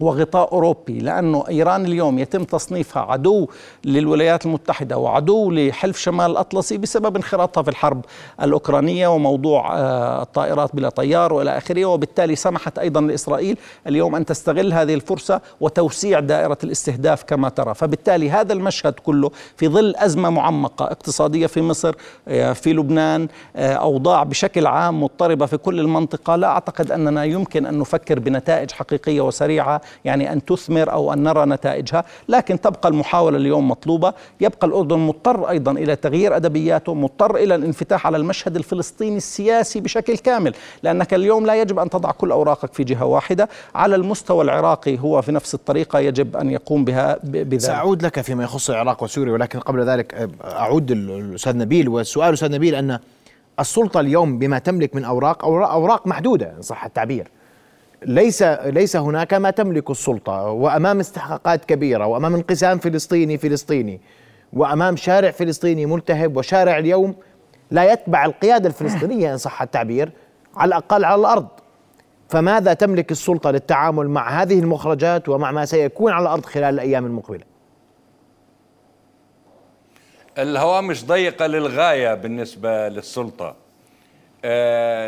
وغطاء 0.00 0.52
أوروبي 0.52 0.98
لأنه 0.98 1.44
إيران 1.48 1.84
اليوم 1.84 2.18
يتم 2.18 2.44
تصنيفها 2.44 3.02
عدو 3.02 3.48
للولايات 3.84 4.46
المتحدة 4.46 4.98
وعدو 4.98 5.50
لحلف 5.50 5.98
شمال 5.98 6.30
الأطلسي 6.30 6.78
بسبب 6.78 7.16
انخراطها 7.16 7.62
في 7.62 7.70
الحرب 7.70 8.04
الأوكرانية 8.42 9.08
وموضوع 9.08 9.78
آه، 9.78 10.22
الطائرات 10.22 10.76
بلا 10.76 10.88
طيار 10.88 11.32
وإلى 11.32 11.56
آخره. 11.58 11.84
وبالتالي 11.84 12.36
سمحت 12.36 12.78
أيضا 12.78 13.00
لإسرائيل 13.00 13.58
اليوم 13.86 14.14
أن 14.14 14.24
تستغل 14.24 14.72
هذه 14.72 14.94
الفرصة 14.94 15.40
وتوسيع 15.60 16.20
دائرة 16.20 16.58
الاستهداف 16.64 17.22
كما 17.22 17.48
ترى. 17.48 17.74
فبالتالي 17.74 18.30
هذا 18.30 18.52
المشهد 18.52 18.92
كله 18.92 19.30
في 19.56 19.68
ظل 19.68 19.94
أزمة 19.96 20.30
معمقة 20.30 20.84
اقتصادية 20.84 21.46
في 21.46 21.62
مصر 21.62 21.94
آه، 22.28 22.52
في 22.52 22.72
لبنان 22.72 23.28
آه، 23.56 23.72
أوضاع 23.74 24.22
بشكل 24.22 24.66
عام 24.66 25.02
مضطربة 25.02 25.46
في 25.46 25.56
كل 25.56 25.80
المنطقة. 25.80 26.36
لا 26.36 26.48
أعتقد 26.48 26.92
أننا 26.92 27.24
يمكن 27.24 27.66
أن 27.66 27.78
نفكر 27.78 28.18
بنتائج 28.18 28.70
حقيقية 28.70 29.20
وسريعة 29.20 29.80
يعني 30.04 30.32
أن 30.32 30.44
تثمر 30.44 30.92
أو 30.92 31.12
أن 31.12 31.22
نرى 31.22 31.46
نتائجها 31.46 32.04
لكن 32.28 32.60
تبقى 32.60 32.88
المحاولة 32.88 33.36
اليوم 33.36 33.68
مطلوبة. 33.68 34.14
يبقى 34.40 34.66
الأردن 34.66 34.98
مضطر 34.98 35.50
أيضا 35.50 35.72
إلى 35.72 35.96
تغيير 35.96 36.36
أدبياته 36.36 36.94
مضطر 36.94 37.36
إلى 37.36 37.54
الانفتاح 37.54 38.06
على 38.06 38.16
المشهد 38.16 38.56
الفلسطيني 38.56 39.16
السياسي 39.16 39.80
بشكل 39.80 40.18
كامل 40.18 40.54
لأنك 40.82 41.14
اليوم 41.14 41.46
لا 41.46 41.60
يجب 41.62 41.78
أن 41.78 41.90
تضع 41.90 42.10
كل 42.10 42.30
أوراقك 42.30 42.72
في 42.74 42.84
جهة 42.84 43.04
واحدة. 43.04 43.48
على 43.74 43.96
المستوى 43.96 44.44
العراقي 44.44 44.98
هو 44.98 45.22
في 45.22 45.32
نفس 45.32 45.54
الطريقة 45.54 45.98
يجب 45.98 46.36
أن 46.36 46.50
يقوم 46.50 46.84
بها 46.84 47.18
بذلك. 47.24 47.60
سأعود 47.60 48.02
لك 48.02 48.20
فيما 48.20 48.44
يخص 48.44 48.70
العراق 48.70 49.02
وسوريا 49.02 49.32
ولكن 49.32 49.58
قبل 49.58 49.84
ذلك 49.84 50.30
أعود 50.44 50.90
الأستاذ 50.90 51.56
نبيل. 51.56 51.88
والسؤال 51.88 52.32
أستاذ 52.34 52.52
نبيل 52.52 52.74
أن 52.74 52.98
السلطة 53.60 54.00
اليوم 54.00 54.38
بما 54.38 54.58
تملك 54.58 54.94
من 54.94 55.04
أوراق 55.04 55.44
أوراق 55.44 56.06
محدودة 56.06 56.54
إن 56.56 56.62
صح 56.62 56.84
التعبير. 56.84 57.30
ليس 58.02 58.42
ليس 58.42 58.96
هناك 58.96 59.34
ما 59.34 59.50
تملك 59.50 59.90
السلطة. 59.90 60.50
وأمام 60.50 61.00
استحقاقات 61.00 61.64
كبيرة 61.64 62.06
وأمام 62.06 62.34
انقسام 62.34 62.78
فلسطيني 62.78 63.38
فلسطيني 63.38 64.00
وأمام 64.52 64.96
شارع 64.96 65.30
فلسطيني 65.30 65.86
ملتهب 65.86 66.36
وشارع 66.36 66.78
اليوم 66.78 67.14
لا 67.70 67.92
يتبع 67.92 68.24
القيادة 68.24 68.68
الفلسطينية 68.68 69.32
إن 69.32 69.38
صح 69.38 69.62
التعبير 69.62 70.12
على 70.56 70.68
الأقل 70.68 71.04
على 71.04 71.20
الأرض. 71.20 71.46
فماذا 72.28 72.74
تملك 72.74 73.10
السلطة 73.10 73.50
للتعامل 73.50 74.08
مع 74.08 74.42
هذه 74.42 74.58
المخرجات 74.58 75.28
ومع 75.28 75.50
ما 75.50 75.64
سيكون 75.64 76.12
على 76.12 76.22
الأرض 76.22 76.44
خلال 76.44 76.74
الأيام 76.74 77.06
المقبلة؟ 77.06 77.44
الهوامش 80.38 81.04
ضيقة 81.04 81.46
للغاية 81.46 82.14
بالنسبة 82.14 82.88
للسلطة. 82.88 83.54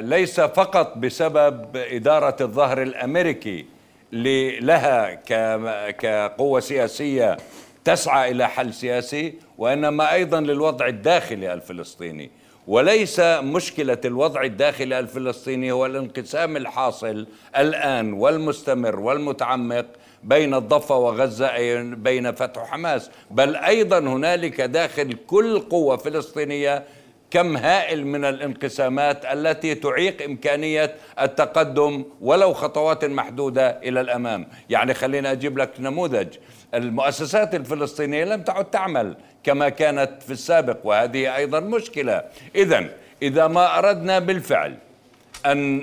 ليس 0.00 0.40
فقط 0.40 0.98
بسبب 0.98 1.76
إدارة 1.76 2.36
الظهر 2.40 2.82
الأمريكي 2.82 3.66
لها 4.60 5.14
كقوة 5.90 6.60
سياسية 6.60 7.36
تسعى 7.84 8.30
إلى 8.30 8.48
حل 8.48 8.74
سياسي 8.74 9.34
وإنما 9.58 10.12
أيضا 10.12 10.40
للوضع 10.40 10.86
الداخلي 10.86 11.52
الفلسطيني. 11.52 12.30
وليس 12.66 13.20
مشكلة 13.20 13.98
الوضع 14.04 14.42
الداخلي 14.42 14.98
الفلسطيني 14.98 15.72
هو 15.72 15.86
الانقسام 15.86 16.56
الحاصل 16.56 17.26
الآن 17.56 18.12
والمستمر 18.12 19.00
والمتعمق 19.00 19.86
بين 20.24 20.54
الضفة 20.54 20.96
وغزة 20.96 21.82
بين 21.82 22.32
فتح 22.32 22.62
وحماس 22.62 23.10
بل 23.30 23.56
أيضا 23.56 23.98
هنالك 23.98 24.60
داخل 24.60 25.12
كل 25.26 25.58
قوة 25.60 25.96
فلسطينية 25.96 26.84
كم 27.30 27.56
هائل 27.56 28.06
من 28.06 28.24
الانقسامات 28.24 29.24
التي 29.24 29.74
تعيق 29.74 30.22
إمكانية 30.22 30.94
التقدم 31.20 32.04
ولو 32.20 32.52
خطوات 32.52 33.04
محدودة 33.04 33.70
إلى 33.70 34.00
الأمام. 34.00 34.46
يعني 34.70 34.94
خلينا 34.94 35.32
أجيب 35.32 35.58
لك 35.58 35.70
نموذج. 35.78 36.28
المؤسسات 36.74 37.54
الفلسطينية 37.54 38.24
لم 38.24 38.42
تعد 38.42 38.64
تعمل 38.64 39.16
كما 39.44 39.68
كانت 39.68 40.22
في 40.22 40.30
السابق 40.30 40.76
وهذه 40.84 41.36
أيضا 41.36 41.60
مشكلة. 41.60 42.22
إذا 42.54 42.88
إذا 43.22 43.46
ما 43.46 43.78
أردنا 43.78 44.18
بالفعل 44.18 44.76
أن 45.46 45.82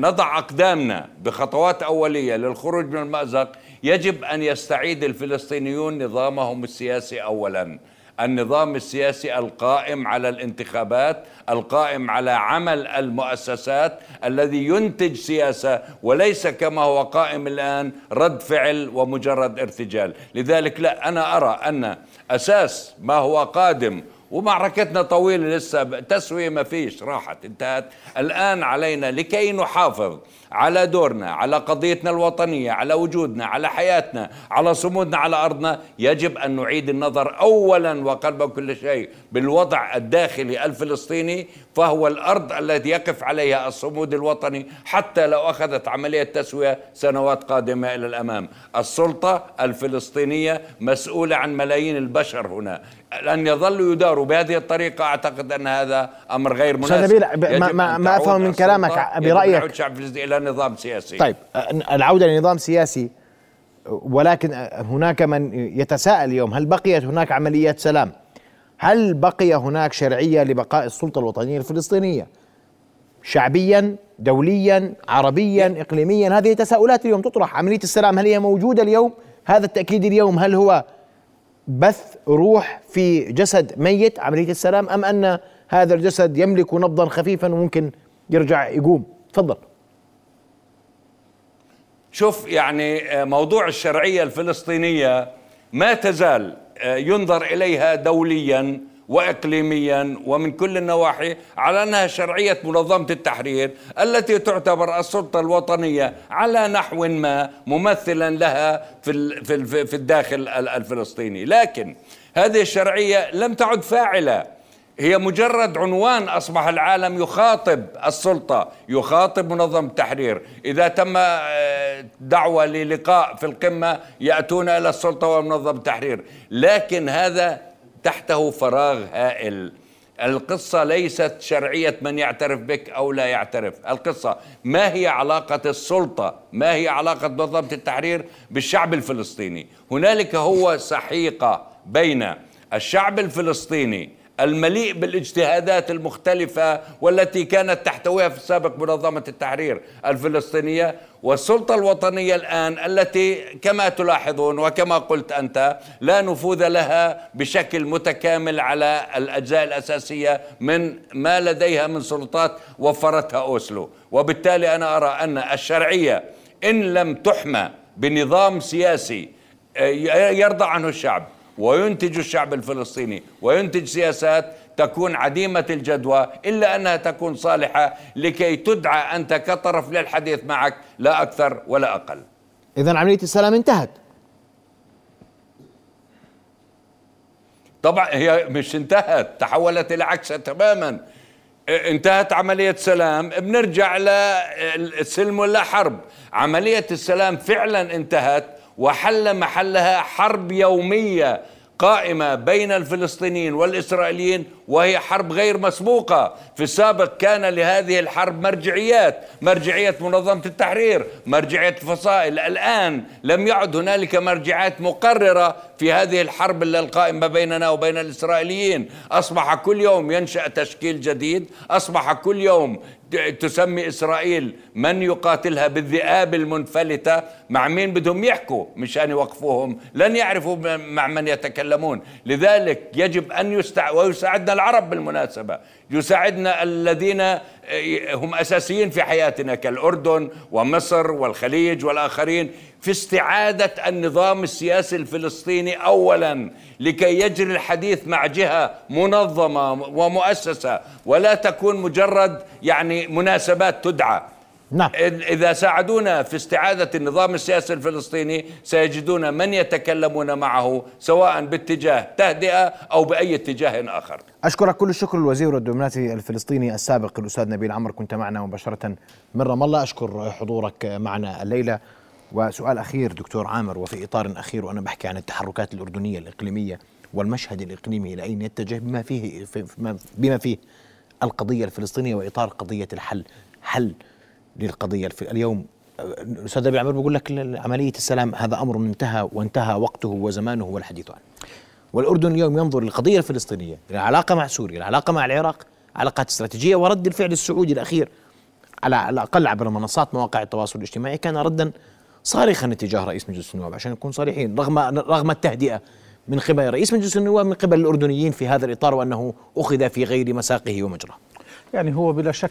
نضع 0.00 0.38
أقدامنا 0.38 1.08
بخطوات 1.22 1.82
أولية 1.82 2.36
للخروج 2.36 2.86
من 2.86 3.02
المأزق 3.02 3.52
يجب 3.82 4.24
أن 4.24 4.42
يستعيد 4.42 5.04
الفلسطينيون 5.04 6.04
نظامهم 6.04 6.64
السياسي 6.64 7.22
أولاً. 7.22 7.78
النظام 8.20 8.76
السياسي 8.76 9.38
القائم 9.38 10.06
على 10.06 10.28
الانتخابات 10.28 11.24
القائم 11.48 12.10
على 12.10 12.30
عمل 12.30 12.86
المؤسسات 12.86 13.98
الذي 14.24 14.66
ينتج 14.66 15.14
سياسة 15.14 15.82
وليس 16.02 16.46
كما 16.46 16.82
هو 16.82 17.02
قائم 17.02 17.46
الآن 17.46 17.92
رد 18.12 18.40
فعل 18.40 18.90
ومجرد 18.94 19.58
ارتجال. 19.58 20.14
لذلك 20.34 20.80
لا 20.80 21.08
أنا 21.08 21.36
أرى 21.36 21.60
أن 21.64 21.96
أساس 22.30 22.94
ما 23.00 23.14
هو 23.14 23.44
قادم 23.44 24.02
ومعركتنا 24.30 25.02
طويلة 25.02 25.56
لسه 25.56 25.82
تسوية 25.84 26.48
ما 26.48 26.62
فيش 26.62 27.02
راحت 27.02 27.44
انتهت. 27.44 27.84
الآن 28.18 28.62
علينا 28.62 29.10
لكي 29.10 29.52
نحافظ 29.52 30.18
على 30.52 30.86
دورنا 30.86 31.30
على 31.30 31.56
قضيتنا 31.56 32.10
الوطنية 32.10 32.72
على 32.72 32.94
وجودنا 32.94 33.46
على 33.46 33.68
حياتنا 33.68 34.30
على 34.50 34.74
صمودنا 34.74 35.16
على 35.16 35.36
أرضنا 35.36 35.80
يجب 35.98 36.38
أن 36.38 36.56
نعيد 36.56 36.88
النظر 36.88 37.40
أولا 37.40 38.04
وقلب 38.04 38.42
كل 38.42 38.76
شيء 38.76 39.08
بالوضع 39.32 39.96
الداخلي 39.96 40.64
الفلسطيني 40.64 41.46
فهو 41.76 42.06
الأرض 42.06 42.52
التي 42.52 42.88
يقف 42.88 43.24
عليها 43.24 43.68
الصمود 43.68 44.14
الوطني 44.14 44.66
حتى 44.84 45.26
لو 45.26 45.40
أخذت 45.40 45.88
عملية 45.88 46.22
تسوية 46.22 46.78
سنوات 46.94 47.44
قادمة 47.44 47.94
إلى 47.94 48.06
الأمام. 48.06 48.48
السلطة 48.76 49.44
الفلسطينية 49.60 50.62
مسؤولة 50.80 51.36
عن 51.36 51.56
ملايين 51.56 51.96
البشر 51.96 52.46
هنا. 52.46 52.82
أن 53.12 53.46
يظلوا 53.46 53.92
يداروا 53.92 54.24
بهذه 54.24 54.56
الطريقة 54.56 55.04
أعتقد 55.04 55.52
أن 55.52 55.66
هذا 55.66 56.10
أمر 56.30 56.56
غير 56.56 56.76
مناسب. 56.76 57.24
ما, 57.36 57.72
ما, 57.72 57.98
ما 57.98 58.16
أفهم 58.16 58.40
من 58.40 58.52
كلامك 58.52 59.10
برأيك؟ 59.18 59.64
الشعب 59.64 59.98
إلى 59.98 60.37
نظام 60.38 60.76
سياسي. 60.76 61.16
طيب 61.16 61.36
العودة 61.90 62.26
لنظام 62.26 62.58
سياسي 62.58 63.10
ولكن 63.86 64.68
هناك 64.72 65.22
من 65.22 65.54
يتساءل 65.54 66.30
اليوم 66.30 66.54
هل 66.54 66.66
بقيت 66.66 67.04
هناك 67.04 67.32
عمليات 67.32 67.78
سلام؟ 67.78 68.12
هل 68.78 69.14
بقي 69.14 69.54
هناك 69.54 69.92
شرعية 69.92 70.42
لبقاء 70.42 70.86
السلطة 70.86 71.18
الوطنية 71.18 71.58
الفلسطينية؟ 71.58 72.26
شعبيا 73.22 73.96
دوليا 74.18 74.94
عربيا 75.08 75.74
إقليميا 75.80 76.38
هذه 76.38 76.52
تساؤلات 76.52 77.04
اليوم 77.04 77.20
تطرح. 77.20 77.56
عملية 77.56 77.78
السلام 77.84 78.18
هل 78.18 78.26
هي 78.26 78.38
موجودة 78.38 78.82
اليوم؟ 78.82 79.12
هذا 79.44 79.66
التأكيد 79.66 80.04
اليوم 80.04 80.38
هل 80.38 80.54
هو 80.54 80.84
بث 81.68 82.16
روح 82.28 82.80
في 82.88 83.32
جسد 83.32 83.72
ميت 83.76 84.20
عملية 84.20 84.50
السلام 84.50 84.88
أم 84.88 85.04
أن 85.04 85.38
هذا 85.68 85.94
الجسد 85.94 86.38
يملك 86.38 86.74
نبضا 86.74 87.08
خفيفا 87.08 87.54
وممكن 87.54 87.90
يرجع 88.30 88.68
يقوم؟ 88.68 89.04
تفضل. 89.32 89.56
شوف 92.18 92.48
يعني 92.48 93.02
موضوع 93.24 93.68
الشرعية 93.68 94.22
الفلسطينية 94.22 95.28
ما 95.72 95.94
تزال 95.94 96.56
آه، 96.78 96.96
ينظر 96.96 97.42
إليها 97.42 97.94
دوليا 97.94 98.80
واقليميا 99.08 100.18
ومن 100.26 100.52
كل 100.52 100.76
النواحي 100.76 101.36
على 101.56 101.82
أنها 101.82 102.06
شرعية 102.06 102.58
منظمة 102.64 103.06
التحرير 103.10 103.70
التي 104.00 104.38
تعتبر 104.38 104.98
السلطة 104.98 105.40
الوطنية 105.40 106.14
على 106.30 106.68
نحو 106.68 107.06
ما 107.06 107.50
ممثلا 107.66 108.36
لها 108.36 108.84
في 109.02 109.44
في 109.86 109.94
الداخل 109.94 110.48
الفلسطيني، 110.48 111.44
لكن 111.44 111.96
هذه 112.34 112.60
الشرعية 112.60 113.30
لم 113.30 113.54
تعد 113.54 113.82
فاعلة 113.82 114.57
هي 115.00 115.18
مجرد 115.18 115.78
عنوان 115.78 116.28
أصبح 116.28 116.66
العالم 116.68 117.22
يخاطب 117.22 117.84
السلطة 118.06 118.72
يخاطب 118.88 119.52
منظمه 119.52 119.88
التحرير. 119.88 120.42
إذا 120.64 120.88
تم 120.88 121.14
آه، 121.16 122.04
دعوة 122.20 122.66
للقاء 122.66 123.36
في 123.36 123.46
القمة 123.46 124.00
يأتون 124.20 124.68
إلى 124.68 124.88
السلطة 124.88 125.26
ومنظمه 125.26 125.78
التحرير. 125.78 126.24
لكن 126.50 127.08
هذا 127.08 127.60
تحته 128.02 128.50
فراغ 128.50 129.04
هائل. 129.12 129.72
القصة 130.22 130.84
ليست 130.84 131.36
شرعية 131.40 131.98
من 132.02 132.18
يعترف 132.18 132.60
بك 132.60 132.90
أو 132.90 133.12
لا 133.12 133.26
يعترف. 133.26 133.74
القصة 133.88 134.36
ما 134.64 134.94
هي 134.94 135.06
علاقة 135.06 135.70
السلطة؟ 135.70 136.40
ما 136.52 136.74
هي 136.74 136.88
علاقة 136.88 137.28
منظمة 137.28 137.68
التحرير 137.72 138.24
بالشعب 138.50 138.94
الفلسطيني؟ 138.94 139.66
هنالك 139.90 140.34
هو 140.34 140.78
سحيقة 140.78 141.66
بين 141.86 142.34
الشعب 142.72 143.18
الفلسطيني 143.18 144.17
المليء 144.40 144.92
بالاجتهادات 144.92 145.90
المختلفة 145.90 146.80
والتي 147.00 147.44
كانت 147.44 147.86
تحتويها 147.86 148.28
في 148.28 148.36
السابق 148.36 148.78
منظمة 148.78 149.24
التحرير 149.28 149.80
الفلسطينية 150.06 150.94
والسلطة 151.22 151.74
الوطنية 151.74 152.34
الآن 152.34 152.78
التي 152.78 153.34
كما 153.62 153.88
تلاحظون 153.88 154.58
وكما 154.58 154.98
قلت 154.98 155.32
أنت 155.32 155.78
لا 156.00 156.20
نفوذ 156.20 156.68
لها 156.68 157.28
بشكل 157.34 157.84
متكامل 157.84 158.60
على 158.60 159.06
الأجزاء 159.16 159.64
الأساسية 159.64 160.40
من 160.60 160.98
ما 161.14 161.40
لديها 161.40 161.86
من 161.86 162.00
سلطات 162.00 162.56
وفرتها 162.78 163.40
أوسلو. 163.40 163.90
وبالتالي 164.12 164.74
أنا 164.74 164.96
أرى 164.96 165.08
أن 165.08 165.38
الشرعية 165.38 166.24
إن 166.64 166.94
لم 166.94 167.14
تحمى 167.14 167.70
بنظام 167.96 168.60
سياسي 168.60 169.28
يرضى 170.30 170.64
عنه 170.64 170.88
الشعب. 170.88 171.28
وينتج 171.58 172.18
الشعب 172.18 172.54
الفلسطيني 172.54 173.22
وينتج 173.42 173.84
سياسات 173.84 174.52
تكون 174.76 175.16
عديمة 175.16 175.66
الجدوى 175.70 176.28
إلا 176.46 176.76
أنها 176.76 176.96
تكون 176.96 177.34
صالحة 177.34 177.96
لكي 178.16 178.56
تدعى 178.56 179.16
أنت 179.16 179.34
كطرف 179.34 179.92
للحديث 179.92 180.44
معك 180.44 180.76
لا 180.98 181.22
أكثر 181.22 181.62
ولا 181.66 181.94
أقل. 181.94 182.22
إذا 182.76 182.98
عملية 182.98 183.18
السلام 183.22 183.54
انتهت. 183.54 183.90
طبعا 187.82 188.08
هي 188.10 188.46
مش 188.48 188.76
انتهت 188.76 189.40
تحولت 189.40 189.92
إلى 189.92 190.04
عكسها 190.04 190.36
تماما. 190.36 191.00
انتهت 191.68 192.32
عملية 192.32 192.74
سلام. 192.74 193.28
بنرجع 193.28 193.96
للسلم 193.96 195.38
ولا 195.38 195.62
حرب. 195.62 196.00
عملية 196.32 196.86
السلام 196.90 197.36
فعلا 197.36 197.94
انتهت 197.94 198.58
وحل 198.78 199.36
محلها 199.36 200.00
حرب 200.00 200.52
يومية 200.52 201.42
قائمة 201.78 202.34
بين 202.34 202.72
الفلسطينيين 202.72 203.54
والإسرائيليين 203.54 204.44
وهي 204.68 204.98
حرب 204.98 205.32
غير 205.32 205.58
مسبوقة. 205.58 206.34
في 206.56 206.62
السابق 206.62 207.16
كان 207.16 207.44
لهذه 207.44 207.98
الحرب 207.98 208.42
مرجعيات 208.42 209.24
مرجعية 209.42 209.96
منظمة 210.00 210.42
التحرير 210.46 211.06
مرجعية 211.26 211.68
الفصائل 211.68 212.38
الآن 212.38 213.04
لم 213.24 213.46
يعد 213.46 213.76
هنالك 213.76 214.14
مرجعات 214.14 214.80
مقررة 214.80 215.56
في 215.78 215.92
هذه 215.92 216.20
الحرب 216.20 216.62
القائمة 216.62 217.26
بيننا 217.26 217.70
وبين 217.70 217.98
الإسرائيليين. 217.98 218.88
أصبح 219.12 219.54
كل 219.54 219.80
يوم 219.80 220.10
ينشأ 220.10 220.48
تشكيل 220.48 221.00
جديد 221.00 221.50
أصبح 221.70 222.12
كل 222.12 222.40
يوم 222.40 222.82
تسمي 223.40 223.88
إسرائيل 223.88 224.56
من 224.74 225.02
يقاتلها 225.02 225.66
بالذئاب 225.66 226.34
المنفلتة 226.34 227.22
مع 227.50 227.68
مين 227.68 227.94
بدهم 227.94 228.24
يحكوا؟ 228.24 228.66
مشان 228.76 229.10
يوقفوهم 229.10 229.78
لن 229.94 230.16
يعرفوا 230.16 230.76
مع 230.76 231.06
من 231.06 231.28
يتكلمون. 231.28 232.00
لذلك 232.26 232.90
يجب 232.94 233.32
أن 233.32 233.52
يستع 233.52 233.90
ويساعدنا 233.90 234.52
العرب 234.52 234.90
بالمناسبة. 234.90 235.58
يساعدنا 235.90 236.62
الذين 236.62 237.20
آه، 237.20 237.40
هم 238.14 238.34
أساسيين 238.34 238.90
في 238.90 239.02
حياتنا 239.02 239.54
كالأردن 239.54 240.30
ومصر 240.52 241.10
والخليج 241.10 241.84
والآخرين 241.84 242.50
في 242.80 242.90
استعادة 242.90 243.88
النظام 243.88 244.42
السياسي 244.42 244.96
الفلسطيني 244.96 245.74
أولا 245.74 246.50
لكي 246.80 247.20
يجري 247.20 247.52
الحديث 247.52 248.06
مع 248.06 248.26
جهة 248.26 248.74
منظمة 248.90 249.72
ومؤسسة 249.72 250.80
ولا 251.06 251.34
تكون 251.34 251.76
مجرد 251.76 252.42
يعني 252.62 253.06
مناسبات 253.06 253.84
تدعى. 253.84 254.22
نعم. 254.70 254.90
إذا 254.94 255.52
ساعدونا 255.52 256.22
في 256.22 256.36
استعادة 256.36 256.90
النظام 256.94 257.34
السياسي 257.34 257.72
الفلسطيني 257.72 258.44
سيجدون 258.64 259.34
من 259.34 259.54
يتكلمون 259.54 260.38
معه 260.38 260.82
سواء 260.98 261.46
باتجاه 261.46 262.08
تهدئة 262.16 262.66
أو 262.68 263.04
بأي 263.04 263.34
اتجاه 263.34 263.98
آخر. 263.98 264.20
أشكرك 264.44 264.76
كل 264.76 264.90
الشكر 264.90 265.18
الوزير 265.18 265.56
الدبلوماسي 265.56 266.12
الفلسطيني 266.12 266.74
السابق 266.74 267.18
الأستاذ 267.18 267.48
نبيل 267.48 267.72
عمر 267.72 267.90
كنت 267.90 268.14
معنا 268.14 268.40
مباشرة 268.42 268.96
من 269.34 269.42
رام 269.42 269.62
الله. 269.62 269.82
أشكر 269.82 270.30
حضورك 270.30 270.84
معنا 270.84 271.42
الليلة. 271.42 271.78
وسؤال 272.32 272.78
أخير 272.78 273.12
دكتور 273.12 273.46
عامر 273.46 273.78
وفي 273.78 274.04
إطار 274.04 274.32
أخير 274.36 274.64
وأنا 274.64 274.80
بحكي 274.80 275.08
عن 275.08 275.16
التحركات 275.16 275.74
الأردنية 275.74 276.18
الإقليمية 276.18 276.78
والمشهد 277.14 277.62
الإقليمي 277.62 278.14
إلى 278.14 278.22
أين 278.22 278.42
يتجه 278.42 278.78
بما 278.78 279.02
فيه 279.02 279.46
بما 280.16 280.38
فيه 280.38 280.56
القضية 281.22 281.64
الفلسطينية 281.64 282.14
وإطار 282.14 282.48
قضية 282.48 282.88
الحل. 282.92 283.24
حل 283.62 283.94
للقضية 284.58 285.08
اليوم 285.22 285.64
الأستاذ 286.00 286.66
أبي 286.66 286.78
عمر 286.78 286.90
بيقول 286.90 287.14
لك 287.14 287.32
عملية 287.64 287.92
السلام 287.96 288.34
هذا 288.34 288.60
أمر 288.62 288.76
انتهى 288.76 289.28
وانتهى 289.32 289.74
وقته 289.74 290.08
وزمانه 290.08 290.64
والحديث 290.64 291.10
عنه 291.10 291.20
والأردن 291.92 292.32
اليوم 292.32 292.58
ينظر 292.58 292.80
للقضية 292.80 293.18
الفلسطينية 293.18 293.78
العلاقة 293.90 294.34
مع 294.34 294.46
سوريا 294.46 294.78
العلاقة 294.78 295.12
مع 295.12 295.24
العراق 295.24 295.66
علاقات 295.96 296.28
استراتيجية 296.28 296.76
ورد 296.76 297.06
الفعل 297.06 297.32
السعودي 297.32 297.72
الأخير 297.72 298.08
على 298.82 299.08
الأقل 299.08 299.46
عبر 299.46 299.68
منصات 299.68 300.14
مواقع 300.14 300.42
التواصل 300.42 300.78
الاجتماعي 300.78 301.18
كان 301.18 301.36
ردا 301.36 301.72
صارخا 302.24 302.72
اتجاه 302.72 303.04
رئيس 303.04 303.30
مجلس 303.30 303.54
النواب 303.54 303.74
عشان 303.74 303.92
نكون 303.92 304.12
صريحين 304.12 304.58
رغم 304.58 304.78
رغم 304.78 305.30
التهدئة 305.30 305.82
من 306.28 306.38
قبل 306.38 306.70
رئيس 306.70 306.92
مجلس 306.92 307.16
النواب 307.16 307.46
من 307.46 307.54
قبل 307.54 307.80
الأردنيين 307.80 308.32
في 308.32 308.48
هذا 308.48 308.66
الإطار 308.66 308.94
وأنه 308.94 309.34
أخذ 309.56 309.90
في 309.90 310.04
غير 310.04 310.34
مساقه 310.34 310.82
ومجراه. 310.82 311.16
يعني 311.74 311.96
هو 311.96 312.12
بلا 312.12 312.32
شك 312.32 312.50